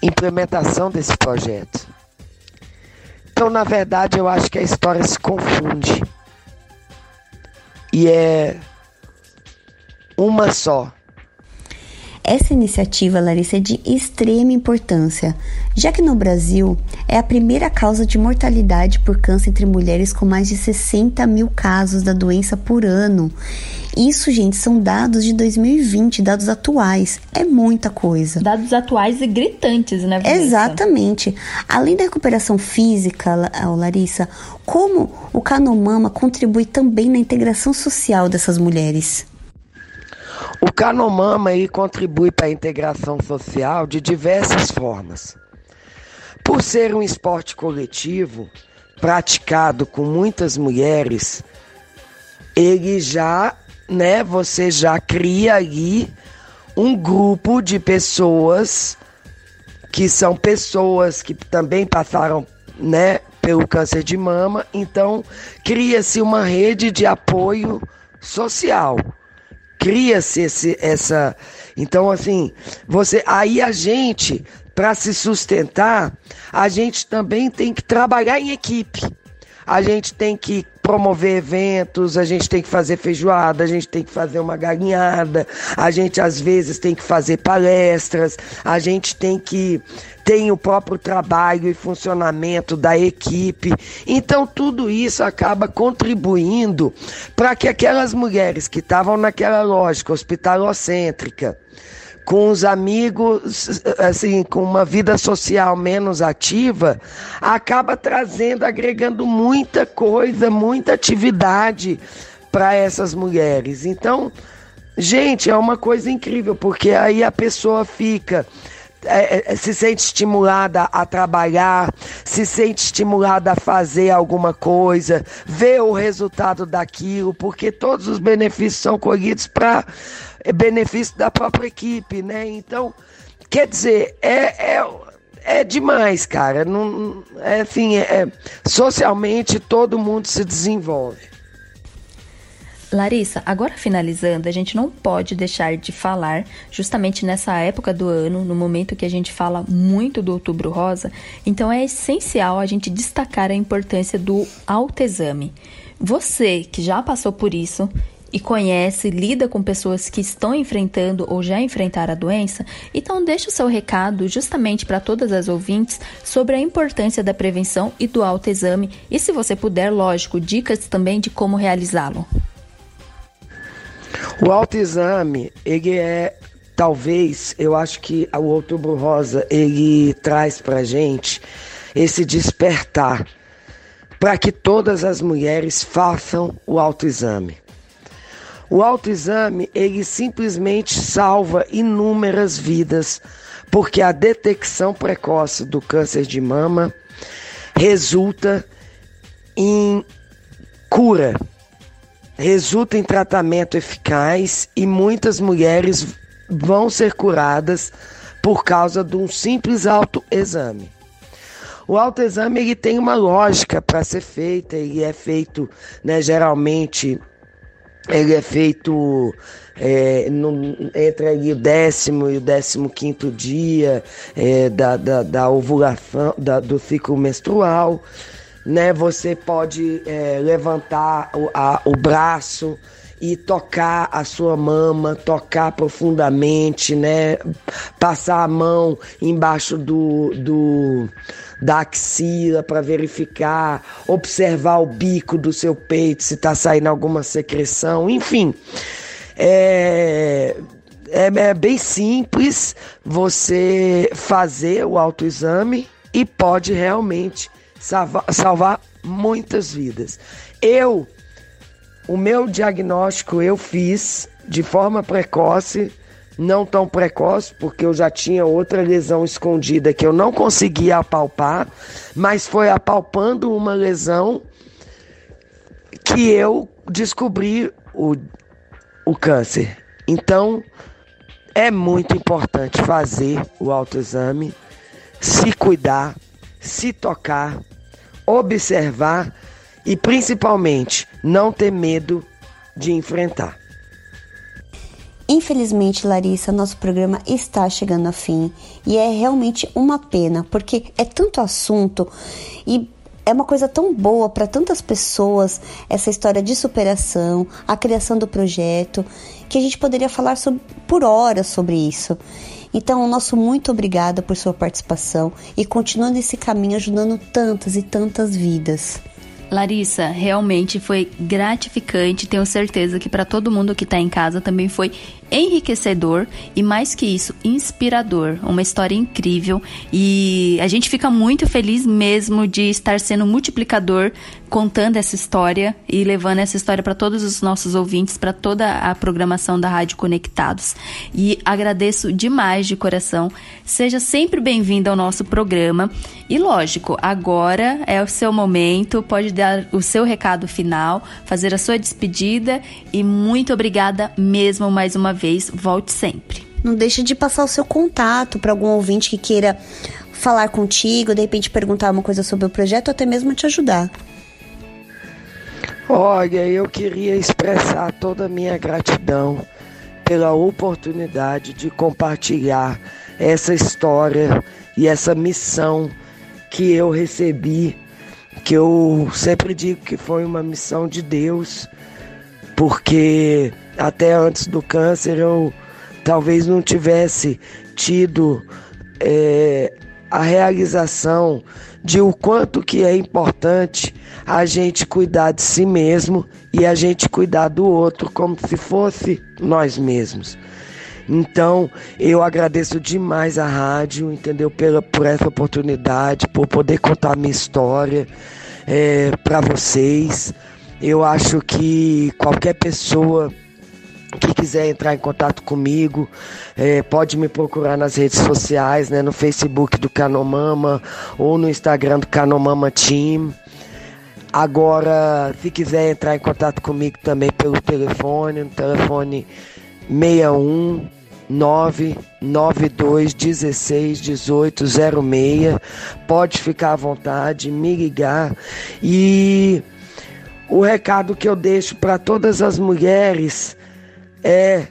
implementação 0.00 0.90
desse 0.90 1.16
projeto. 1.16 1.86
Então, 3.30 3.50
na 3.50 3.64
verdade, 3.64 4.18
eu 4.18 4.28
acho 4.28 4.50
que 4.50 4.58
a 4.58 4.62
história 4.62 5.02
se 5.02 5.18
confunde. 5.18 6.02
E 7.92 8.08
é 8.08 8.58
uma 10.16 10.52
só. 10.52 10.92
Essa 12.24 12.52
iniciativa, 12.54 13.18
Larissa, 13.18 13.56
é 13.56 13.60
de 13.60 13.80
extrema 13.84 14.52
importância, 14.52 15.34
já 15.74 15.90
que 15.90 16.00
no 16.00 16.14
Brasil 16.14 16.76
é 17.08 17.18
a 17.18 17.22
primeira 17.22 17.68
causa 17.68 18.06
de 18.06 18.16
mortalidade 18.16 19.00
por 19.00 19.18
câncer 19.18 19.50
entre 19.50 19.66
mulheres 19.66 20.12
com 20.12 20.24
mais 20.24 20.48
de 20.48 20.56
60 20.56 21.26
mil 21.26 21.50
casos 21.54 22.02
da 22.02 22.12
doença 22.12 22.56
por 22.56 22.84
ano. 22.84 23.30
Isso, 23.96 24.30
gente, 24.30 24.56
são 24.56 24.78
dados 24.80 25.24
de 25.24 25.32
2020, 25.32 26.22
dados 26.22 26.48
atuais. 26.48 27.20
É 27.34 27.44
muita 27.44 27.90
coisa. 27.90 28.40
Dados 28.40 28.72
atuais 28.72 29.20
e 29.20 29.26
gritantes, 29.26 30.02
né, 30.02 30.20
Vanessa? 30.20 30.42
Exatamente. 30.42 31.34
Além 31.68 31.96
da 31.96 32.04
recuperação 32.04 32.56
física, 32.56 33.34
Larissa, 33.76 34.28
como 34.64 35.10
o 35.32 35.40
Canomama 35.40 36.08
contribui 36.08 36.64
também 36.64 37.10
na 37.10 37.18
integração 37.18 37.74
social 37.74 38.28
dessas 38.28 38.56
mulheres? 38.58 39.26
O 40.60 40.72
Canomama 40.72 41.50
aí 41.50 41.68
contribui 41.68 42.30
para 42.30 42.46
a 42.46 42.50
integração 42.50 43.18
social 43.20 43.86
de 43.86 44.00
diversas 44.00 44.70
formas. 44.70 45.36
Por 46.44 46.62
ser 46.62 46.94
um 46.94 47.02
esporte 47.02 47.54
coletivo, 47.54 48.50
praticado 49.00 49.86
com 49.86 50.04
muitas 50.04 50.56
mulheres, 50.56 51.42
ele 52.54 53.00
já, 53.00 53.56
né, 53.88 54.22
você 54.22 54.70
já 54.70 54.98
cria 55.00 55.54
ali 55.54 56.12
um 56.76 56.96
grupo 56.96 57.60
de 57.60 57.78
pessoas 57.78 58.96
que 59.90 60.08
são 60.08 60.36
pessoas 60.36 61.22
que 61.22 61.34
também 61.34 61.86
passaram, 61.86 62.46
né, 62.78 63.20
pelo 63.40 63.66
câncer 63.66 64.02
de 64.02 64.16
mama, 64.16 64.66
então 64.72 65.24
cria-se 65.64 66.22
uma 66.22 66.44
rede 66.44 66.90
de 66.90 67.04
apoio 67.04 67.82
social 68.20 68.96
cria-se 69.82 70.76
essa. 70.80 71.36
Então, 71.76 72.10
assim, 72.10 72.52
você. 72.86 73.22
Aí 73.26 73.60
a 73.60 73.72
gente, 73.72 74.44
para 74.74 74.94
se 74.94 75.12
sustentar, 75.12 76.16
a 76.52 76.68
gente 76.68 77.06
também 77.06 77.50
tem 77.50 77.74
que 77.74 77.82
trabalhar 77.82 78.40
em 78.40 78.50
equipe. 78.50 79.00
A 79.66 79.82
gente 79.82 80.14
tem 80.14 80.36
que 80.36 80.66
promover 80.82 81.36
eventos, 81.36 82.18
a 82.18 82.24
gente 82.24 82.48
tem 82.48 82.60
que 82.60 82.68
fazer 82.68 82.96
feijoada, 82.96 83.62
a 83.62 83.66
gente 83.66 83.86
tem 83.86 84.02
que 84.02 84.10
fazer 84.10 84.40
uma 84.40 84.56
galinhada, 84.56 85.46
a 85.76 85.90
gente 85.92 86.20
às 86.20 86.40
vezes 86.40 86.78
tem 86.80 86.92
que 86.92 87.02
fazer 87.02 87.36
palestras, 87.38 88.36
a 88.64 88.80
gente 88.80 89.14
tem 89.14 89.38
que 89.38 89.80
tem 90.24 90.50
o 90.50 90.56
próprio 90.56 90.98
trabalho 90.98 91.68
e 91.68 91.74
funcionamento 91.74 92.76
da 92.76 92.96
equipe. 92.96 93.72
Então, 94.06 94.46
tudo 94.46 94.88
isso 94.88 95.22
acaba 95.22 95.66
contribuindo 95.66 96.92
para 97.34 97.56
que 97.56 97.68
aquelas 97.68 98.14
mulheres 98.14 98.68
que 98.68 98.78
estavam 98.78 99.16
naquela 99.16 99.62
lógica 99.62 100.12
hospitalocêntrica, 100.12 101.58
com 102.24 102.50
os 102.50 102.64
amigos, 102.64 103.82
assim, 103.98 104.42
com 104.42 104.62
uma 104.62 104.84
vida 104.84 105.18
social 105.18 105.76
menos 105.76 106.22
ativa, 106.22 107.00
acaba 107.40 107.96
trazendo, 107.96 108.64
agregando 108.64 109.26
muita 109.26 109.84
coisa, 109.84 110.48
muita 110.50 110.92
atividade 110.92 111.98
para 112.50 112.74
essas 112.74 113.14
mulheres. 113.14 113.84
Então, 113.84 114.30
gente, 114.96 115.50
é 115.50 115.56
uma 115.56 115.76
coisa 115.76 116.10
incrível, 116.10 116.54
porque 116.54 116.90
aí 116.90 117.24
a 117.24 117.32
pessoa 117.32 117.84
fica 117.84 118.46
é, 119.04 119.36
é, 119.36 119.52
é, 119.52 119.56
se 119.56 119.74
sente 119.74 120.04
estimulada 120.04 120.82
a 120.84 121.04
trabalhar, 121.04 121.92
se 122.24 122.46
sente 122.46 122.84
estimulada 122.84 123.52
a 123.52 123.56
fazer 123.56 124.10
alguma 124.10 124.54
coisa, 124.54 125.24
ver 125.44 125.82
o 125.82 125.92
resultado 125.92 126.64
daquilo, 126.64 127.34
porque 127.34 127.72
todos 127.72 128.06
os 128.06 128.18
benefícios 128.18 128.82
são 128.82 128.98
colhidos 128.98 129.46
para 129.46 129.84
benefício 130.54 131.16
da 131.16 131.30
própria 131.30 131.66
equipe, 131.66 132.22
né? 132.22 132.48
Então, 132.48 132.94
quer 133.50 133.66
dizer, 133.66 134.16
é, 134.22 134.76
é, 134.76 134.84
é 135.44 135.64
demais, 135.64 136.26
cara. 136.26 136.64
Não, 136.64 137.22
é, 137.40 137.60
assim, 137.60 137.96
é, 137.96 138.26
socialmente 138.66 139.58
todo 139.60 139.98
mundo 139.98 140.26
se 140.26 140.44
desenvolve. 140.44 141.31
Larissa, 142.92 143.42
agora 143.46 143.72
finalizando, 143.74 144.48
a 144.48 144.52
gente 144.52 144.76
não 144.76 144.90
pode 144.90 145.34
deixar 145.34 145.76
de 145.78 145.90
falar, 145.90 146.44
justamente 146.70 147.24
nessa 147.24 147.56
época 147.58 147.92
do 147.94 148.06
ano, 148.06 148.44
no 148.44 148.54
momento 148.54 148.94
que 148.94 149.06
a 149.06 149.10
gente 149.10 149.32
fala 149.32 149.64
muito 149.66 150.20
do 150.20 150.32
Outubro 150.32 150.70
Rosa, 150.70 151.10
então 151.46 151.72
é 151.72 151.84
essencial 151.84 152.58
a 152.58 152.66
gente 152.66 152.90
destacar 152.90 153.50
a 153.50 153.54
importância 153.54 154.18
do 154.18 154.46
autoexame. 154.66 155.52
Você 155.98 156.64
que 156.64 156.82
já 156.82 157.02
passou 157.02 157.32
por 157.32 157.54
isso 157.54 157.88
e 158.30 158.38
conhece, 158.38 159.08
lida 159.08 159.48
com 159.48 159.62
pessoas 159.62 160.10
que 160.10 160.20
estão 160.20 160.54
enfrentando 160.54 161.26
ou 161.28 161.42
já 161.42 161.60
enfrentaram 161.60 162.12
a 162.12 162.16
doença, 162.16 162.64
então 162.92 163.24
deixe 163.24 163.48
o 163.48 163.52
seu 163.52 163.66
recado 163.66 164.28
justamente 164.28 164.84
para 164.84 165.00
todas 165.00 165.32
as 165.32 165.48
ouvintes 165.48 165.98
sobre 166.22 166.56
a 166.56 166.60
importância 166.60 167.22
da 167.22 167.32
prevenção 167.32 167.92
e 167.98 168.06
do 168.06 168.22
autoexame 168.22 168.90
e 169.10 169.18
se 169.18 169.32
você 169.32 169.56
puder, 169.56 169.90
lógico, 169.90 170.38
dicas 170.38 170.80
também 170.88 171.20
de 171.20 171.30
como 171.30 171.56
realizá-lo. 171.56 172.26
O 174.40 174.50
autoexame, 174.50 175.52
ele 175.64 175.98
é 175.98 176.36
talvez, 176.74 177.54
eu 177.58 177.76
acho 177.76 178.00
que 178.00 178.28
o 178.34 178.42
Outubro 178.42 178.94
Rosa, 178.94 179.46
ele 179.50 180.14
traz 180.14 180.60
pra 180.60 180.82
gente 180.82 181.40
esse 181.94 182.24
despertar 182.24 183.26
para 184.18 184.38
que 184.38 184.52
todas 184.52 185.04
as 185.04 185.20
mulheres 185.20 185.82
façam 185.82 186.54
o 186.66 186.78
autoexame. 186.78 187.58
O 188.70 188.82
autoexame, 188.82 189.68
ele 189.74 190.02
simplesmente 190.02 190.98
salva 190.98 191.66
inúmeras 191.70 192.56
vidas, 192.56 193.20
porque 193.70 194.00
a 194.00 194.12
detecção 194.12 194.94
precoce 194.94 195.64
do 195.64 195.80
câncer 195.80 196.24
de 196.24 196.40
mama 196.40 196.94
resulta 197.76 198.64
em 199.56 200.04
cura, 200.88 201.38
resulta 202.36 202.96
em 202.96 203.02
tratamento 203.02 203.76
eficaz 203.76 204.68
e 204.74 204.86
muitas 204.86 205.40
mulheres 205.40 206.06
vão 206.48 206.90
ser 206.90 207.14
curadas 207.14 207.92
por 208.42 208.64
causa 208.64 209.04
de 209.04 209.16
um 209.16 209.28
simples 209.28 209.86
autoexame. 209.86 210.90
O 211.86 211.96
autoexame 211.98 212.60
ele 212.60 212.74
tem 212.74 212.98
uma 212.98 213.14
lógica 213.14 213.82
para 213.82 214.04
ser 214.04 214.20
feita, 214.20 214.76
ele 214.76 215.02
é 215.02 215.12
feito, 215.12 215.68
né, 216.02 216.22
geralmente 216.22 217.20
ele 218.08 218.34
é 218.34 218.42
feito 218.42 219.32
é, 219.76 220.28
no, 220.30 220.76
entre 220.94 221.52
o 221.52 221.56
décimo 221.56 222.30
e 222.30 222.36
o 222.36 222.40
décimo 222.40 222.90
quinto 222.90 223.30
dia 223.30 224.02
é, 224.36 224.68
da, 224.68 224.96
da, 224.96 225.22
da, 225.22 225.48
ovulação, 225.48 226.34
da, 226.36 226.60
do 226.60 226.78
ciclo 226.78 227.16
menstrual, 227.16 228.02
né? 228.64 228.92
Você 228.92 229.34
pode 229.34 230.02
é, 230.06 230.40
levantar 230.42 231.30
o, 231.34 231.50
a, 231.52 231.80
o 231.84 231.92
braço 231.92 232.78
e 233.20 233.36
tocar 233.36 234.08
a 234.10 234.24
sua 234.24 234.56
mama, 234.56 235.14
tocar 235.14 235.70
profundamente, 235.72 236.96
né? 236.96 237.38
Passar 238.00 238.42
a 238.42 238.48
mão 238.48 238.98
embaixo 239.20 239.78
do, 239.78 240.34
do 240.34 241.08
da 241.60 241.80
axila 241.80 242.64
para 242.64 242.80
verificar, 242.80 243.80
observar 244.08 244.78
o 244.78 244.86
bico 244.86 245.38
do 245.38 245.52
seu 245.52 245.72
peito 245.72 246.24
se 246.24 246.34
está 246.34 246.52
saindo 246.52 246.88
alguma 246.88 247.22
secreção, 247.22 248.10
enfim. 248.10 248.52
É, 249.36 250.56
é, 251.08 251.26
é 251.26 251.54
bem 251.54 251.78
simples 251.78 252.74
você 253.04 254.10
fazer 254.14 254.84
o 254.84 254.98
autoexame 254.98 255.88
e 256.12 256.24
pode 256.24 256.72
realmente 256.72 257.48
salvar, 257.82 258.24
salvar 258.30 258.80
muitas 259.02 259.74
vidas. 259.74 260.18
Eu, 260.62 261.06
o 262.06 262.16
meu 262.16 262.46
diagnóstico 262.46 263.42
eu 263.42 263.56
fiz 263.56 264.28
de 264.48 264.62
forma 264.62 265.02
precoce 265.02 265.92
não 266.38 266.64
tão 266.64 266.88
precoce, 266.88 267.54
porque 267.54 267.84
eu 267.84 267.92
já 267.92 268.10
tinha 268.10 268.44
outra 268.46 268.80
lesão 268.80 269.24
escondida 269.24 269.92
que 269.92 270.06
eu 270.06 270.12
não 270.12 270.32
conseguia 270.32 270.98
apalpar, 270.98 271.68
mas 272.14 272.46
foi 272.46 272.70
apalpando 272.70 273.54
uma 273.54 273.74
lesão 273.74 274.42
que 276.04 276.30
eu 276.30 276.68
descobri 276.90 277.70
o, 277.94 278.16
o 279.04 279.14
câncer. 279.14 279.76
Então, 280.08 280.62
é 281.54 281.70
muito 281.70 282.16
importante 282.16 282.80
fazer 282.82 283.44
o 283.60 283.70
autoexame, 283.70 284.54
se 285.20 285.52
cuidar, 285.52 286.16
se 286.60 286.92
tocar, 286.92 287.60
observar 288.26 289.34
e 289.84 289.96
principalmente 289.96 291.08
não 291.22 291.52
ter 291.52 291.70
medo 291.70 292.24
de 292.76 292.92
enfrentar. 292.92 293.58
Infelizmente, 295.28 296.06
Larissa, 296.06 296.52
nosso 296.52 296.76
programa 296.76 297.20
está 297.26 297.68
chegando 297.68 298.06
ao 298.06 298.12
fim 298.12 298.52
e 298.86 298.96
é 298.96 299.08
realmente 299.10 299.68
uma 299.74 299.98
pena, 299.98 300.44
porque 300.50 300.92
é 300.98 301.04
tanto 301.04 301.40
assunto 301.40 302.06
e 302.66 302.90
é 303.24 303.32
uma 303.32 303.44
coisa 303.44 303.68
tão 303.68 303.94
boa 303.94 304.28
para 304.28 304.46
tantas 304.46 304.80
pessoas 304.80 305.60
essa 305.88 306.10
história 306.10 306.42
de 306.42 306.56
superação, 306.56 307.46
a 307.66 307.76
criação 307.76 308.18
do 308.18 308.26
projeto, 308.26 309.04
que 309.48 309.58
a 309.58 309.60
gente 309.60 309.78
poderia 309.78 310.08
falar 310.08 310.36
sobre, 310.36 310.60
por 310.86 311.04
horas 311.04 311.46
sobre 311.46 311.76
isso. 311.76 312.18
Então, 312.72 313.06
nosso 313.08 313.36
muito 313.36 313.70
obrigada 313.70 314.22
por 314.22 314.36
sua 314.36 314.54
participação 314.54 315.32
e 315.56 315.64
continue 315.64 316.10
nesse 316.10 316.36
caminho 316.36 316.76
ajudando 316.76 317.18
tantas 317.18 317.76
e 317.76 317.82
tantas 317.82 318.34
vidas. 318.34 319.00
Larissa, 319.50 320.06
realmente 320.08 320.80
foi 320.80 321.10
gratificante. 321.20 322.26
Tenho 322.26 322.46
certeza 322.46 322.98
que 322.98 323.10
para 323.10 323.26
todo 323.26 323.50
mundo 323.50 323.74
que 323.74 323.84
está 323.84 323.98
em 323.98 324.08
casa 324.08 324.40
também 324.40 324.66
foi 324.66 324.90
enriquecedor 325.32 326.26
e 326.54 326.62
mais 326.62 326.94
que 326.94 327.06
isso, 327.06 327.34
inspirador. 327.42 328.38
Uma 328.42 328.62
história 328.62 328.94
incrível 328.94 329.62
e 329.92 330.58
a 330.60 330.68
gente 330.68 330.90
fica 330.90 331.10
muito 331.10 331.48
feliz 331.48 331.86
mesmo 331.86 332.46
de 332.46 332.68
estar 332.68 333.00
sendo 333.00 333.26
multiplicador 333.26 334.12
contando 334.52 334.98
essa 334.98 335.14
história 335.14 335.74
e 335.88 336.04
levando 336.04 336.40
essa 336.40 336.58
história 336.58 336.82
para 336.82 336.94
todos 336.94 337.22
os 337.22 337.40
nossos 337.40 337.74
ouvintes, 337.74 338.18
para 338.18 338.34
toda 338.34 338.70
a 338.80 338.94
programação 338.94 339.58
da 339.58 339.66
Rádio 339.66 339.96
Conectados. 339.96 340.76
E 341.14 341.38
agradeço 341.42 342.12
demais 342.12 342.66
de 342.66 342.76
coração. 342.76 343.32
Seja 343.64 343.98
sempre 343.98 344.42
bem-vindo 344.42 344.90
ao 344.90 344.96
nosso 344.96 345.24
programa. 345.24 345.90
E 346.28 346.38
lógico, 346.38 346.98
agora 347.00 347.80
é 347.86 348.02
o 348.02 348.06
seu 348.06 348.30
momento, 348.30 349.02
pode 349.02 349.32
dar 349.32 349.66
o 349.72 349.80
seu 349.80 350.04
recado 350.04 350.46
final, 350.46 351.02
fazer 351.24 351.54
a 351.54 351.58
sua 351.58 351.78
despedida 351.78 352.60
e 352.92 353.02
muito 353.02 353.54
obrigada 353.54 354.12
mesmo 354.18 354.70
mais 354.70 354.94
uma 354.94 355.14
vez. 355.14 355.21
Volte 355.54 355.92
sempre. 355.92 356.46
Não 356.64 356.74
deixe 356.74 357.02
de 357.02 357.14
passar 357.14 357.44
o 357.44 357.48
seu 357.48 357.64
contato 357.64 358.38
para 358.38 358.52
algum 358.52 358.68
ouvinte 358.68 359.10
que 359.10 359.18
queira 359.18 359.56
falar 360.12 360.48
contigo, 360.48 361.14
de 361.14 361.20
repente 361.20 361.50
perguntar 361.50 361.90
uma 361.90 362.02
coisa 362.02 362.22
sobre 362.22 362.46
o 362.46 362.50
projeto 362.50 362.88
ou 362.88 362.92
até 362.92 363.04
mesmo 363.04 363.34
te 363.34 363.46
ajudar. 363.46 363.90
Olha, 365.88 366.46
eu 366.46 366.68
queria 366.68 367.16
expressar 367.16 367.92
toda 367.92 368.26
a 368.26 368.28
minha 368.28 368.56
gratidão 368.56 369.44
pela 370.04 370.32
oportunidade 370.32 371.52
de 371.52 371.70
compartilhar 371.70 372.78
essa 373.18 373.52
história 373.52 374.42
e 374.76 374.86
essa 374.86 375.14
missão 375.14 375.90
que 376.50 376.72
eu 376.72 376.90
recebi, 376.90 377.76
que 378.44 378.54
eu 378.54 379.10
sempre 379.12 379.54
digo 379.54 379.80
que 379.84 379.96
foi 379.96 380.24
uma 380.24 380.42
missão 380.42 380.86
de 380.86 381.02
Deus, 381.02 381.68
porque 382.56 383.52
até 383.78 384.12
antes 384.12 384.46
do 384.46 384.62
câncer 384.62 385.18
eu 385.18 385.52
talvez 386.04 386.46
não 386.46 386.60
tivesse 386.60 387.38
tido 387.74 388.42
é, 389.00 389.72
a 390.10 390.22
realização 390.22 391.42
de 391.84 392.00
o 392.00 392.12
quanto 392.12 392.62
que 392.62 392.84
é 392.84 392.94
importante 392.94 393.94
a 394.26 394.44
gente 394.44 394.86
cuidar 394.86 395.32
de 395.32 395.42
si 395.42 395.66
mesmo 395.66 396.26
e 396.52 396.64
a 396.64 396.74
gente 396.74 397.08
cuidar 397.08 397.48
do 397.48 397.64
outro 397.64 398.10
como 398.10 398.36
se 398.46 398.56
fosse 398.56 399.22
nós 399.40 399.78
mesmos. 399.78 400.38
Então, 401.08 401.68
eu 401.98 402.22
agradeço 402.22 402.78
demais 402.78 403.36
a 403.38 403.46
rádio, 403.46 404.12
entendeu? 404.12 404.50
Pela, 404.50 404.80
por 404.80 405.04
essa 405.04 405.26
oportunidade, 405.26 406.28
por 406.28 406.46
poder 406.46 406.78
contar 406.78 407.16
minha 407.16 407.30
história 407.30 408.06
é, 408.66 409.10
para 409.24 409.40
vocês. 409.40 410.32
Eu 410.80 411.02
acho 411.04 411.40
que 411.40 412.12
qualquer 412.18 412.54
pessoa 412.54 413.32
que 414.18 414.34
quiser 414.34 414.68
entrar 414.68 414.94
em 414.94 414.98
contato 414.98 415.42
comigo, 415.42 416.08
é, 416.56 416.82
pode 416.82 417.16
me 417.16 417.28
procurar 417.28 417.76
nas 417.76 417.96
redes 417.96 418.18
sociais, 418.18 418.90
né, 418.90 419.02
no 419.02 419.12
Facebook 419.12 419.78
do 419.78 419.88
Canomama 419.88 420.82
ou 421.18 421.38
no 421.38 421.48
Instagram 421.48 422.00
do 422.00 422.06
Canomama 422.06 422.70
Team. 422.70 423.32
Agora, 424.32 425.34
se 425.42 425.50
quiser 425.50 425.90
entrar 425.90 426.16
em 426.16 426.18
contato 426.18 426.62
comigo 426.62 426.98
também 427.02 427.30
pelo 427.30 427.60
telefone, 427.60 428.44
no 428.44 428.50
telefone 428.50 429.26
61 429.88 430.86
992 431.28 433.14
16 433.14 434.00
18 434.00 434.66
06, 434.66 434.80
pode 436.06 436.38
ficar 436.38 436.72
à 436.72 436.76
vontade, 436.76 437.50
me 437.50 437.76
ligar. 437.76 438.34
E 438.82 439.62
o 440.48 440.60
recado 440.62 441.16
que 441.16 441.28
eu 441.28 441.36
deixo 441.36 441.76
para 441.76 441.98
todas 441.98 442.42
as 442.42 442.58
mulheres 442.58 443.56
é 444.22 444.68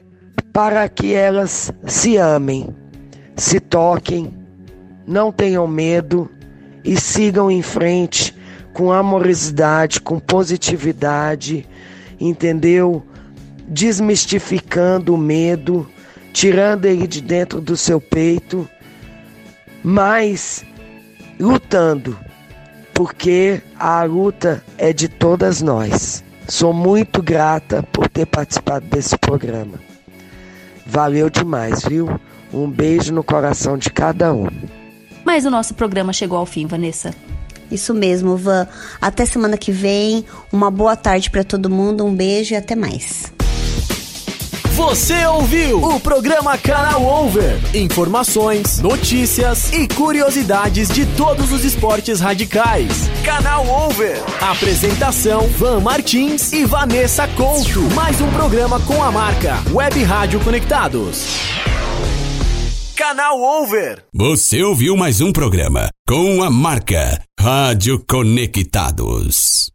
para 0.53 0.87
que 0.89 1.13
elas 1.13 1.71
se 1.85 2.17
amem, 2.17 2.75
se 3.35 3.59
toquem, 3.59 4.33
não 5.07 5.31
tenham 5.31 5.67
medo 5.67 6.29
e 6.83 6.99
sigam 6.99 7.49
em 7.49 7.61
frente 7.61 8.35
com 8.73 8.91
amorosidade, 8.91 9.99
com 9.99 10.19
positividade, 10.19 11.67
entendeu? 12.19 13.03
Desmistificando 13.67 15.13
o 15.13 15.17
medo, 15.17 15.87
tirando 16.33 16.85
ele 16.85 17.07
de 17.07 17.21
dentro 17.21 17.61
do 17.61 17.75
seu 17.75 17.99
peito, 17.99 18.67
mas 19.83 20.63
lutando, 21.39 22.17
porque 22.93 23.61
a 23.77 24.03
luta 24.03 24.63
é 24.77 24.93
de 24.93 25.07
todas 25.07 25.61
nós. 25.61 26.23
Sou 26.51 26.73
muito 26.73 27.23
grata 27.23 27.81
por 27.93 28.09
ter 28.09 28.25
participado 28.25 28.85
desse 28.85 29.17
programa. 29.17 29.79
Valeu 30.85 31.29
demais, 31.29 31.81
viu? 31.85 32.19
Um 32.53 32.69
beijo 32.69 33.13
no 33.13 33.23
coração 33.23 33.77
de 33.77 33.89
cada 33.89 34.33
um. 34.33 34.47
Mas 35.23 35.45
o 35.45 35.49
nosso 35.49 35.73
programa 35.73 36.11
chegou 36.11 36.37
ao 36.37 36.45
fim, 36.45 36.67
Vanessa. 36.67 37.15
Isso 37.71 37.93
mesmo, 37.93 38.35
Van. 38.35 38.67
Até 39.01 39.25
semana 39.25 39.57
que 39.57 39.71
vem. 39.71 40.25
Uma 40.51 40.69
boa 40.69 40.97
tarde 40.97 41.29
para 41.29 41.45
todo 41.45 41.69
mundo. 41.69 42.03
Um 42.03 42.13
beijo 42.13 42.53
e 42.53 42.57
até 42.57 42.75
mais. 42.75 43.31
Você 44.75 45.25
ouviu 45.25 45.83
o 45.83 45.99
programa 45.99 46.57
Canal 46.57 47.03
Over. 47.03 47.59
Informações, 47.75 48.79
notícias 48.79 49.71
e 49.73 49.85
curiosidades 49.85 50.87
de 50.87 51.05
todos 51.05 51.51
os 51.51 51.65
esportes 51.65 52.21
radicais. 52.21 53.09
Canal 53.23 53.67
Over. 53.67 54.17
Apresentação: 54.41 55.47
Van 55.57 55.81
Martins 55.81 56.53
e 56.53 56.63
Vanessa 56.63 57.27
Couto. 57.27 57.81
Mais 57.93 58.21
um 58.21 58.31
programa 58.31 58.79
com 58.79 59.03
a 59.03 59.11
marca 59.11 59.57
Web 59.71 60.01
Rádio 60.03 60.39
Conectados. 60.39 61.25
Canal 62.95 63.41
Over. 63.41 64.03
Você 64.13 64.63
ouviu 64.63 64.95
mais 64.95 65.19
um 65.19 65.33
programa 65.33 65.89
com 66.07 66.41
a 66.41 66.49
marca 66.49 67.21
Rádio 67.37 68.03
Conectados. 68.07 69.70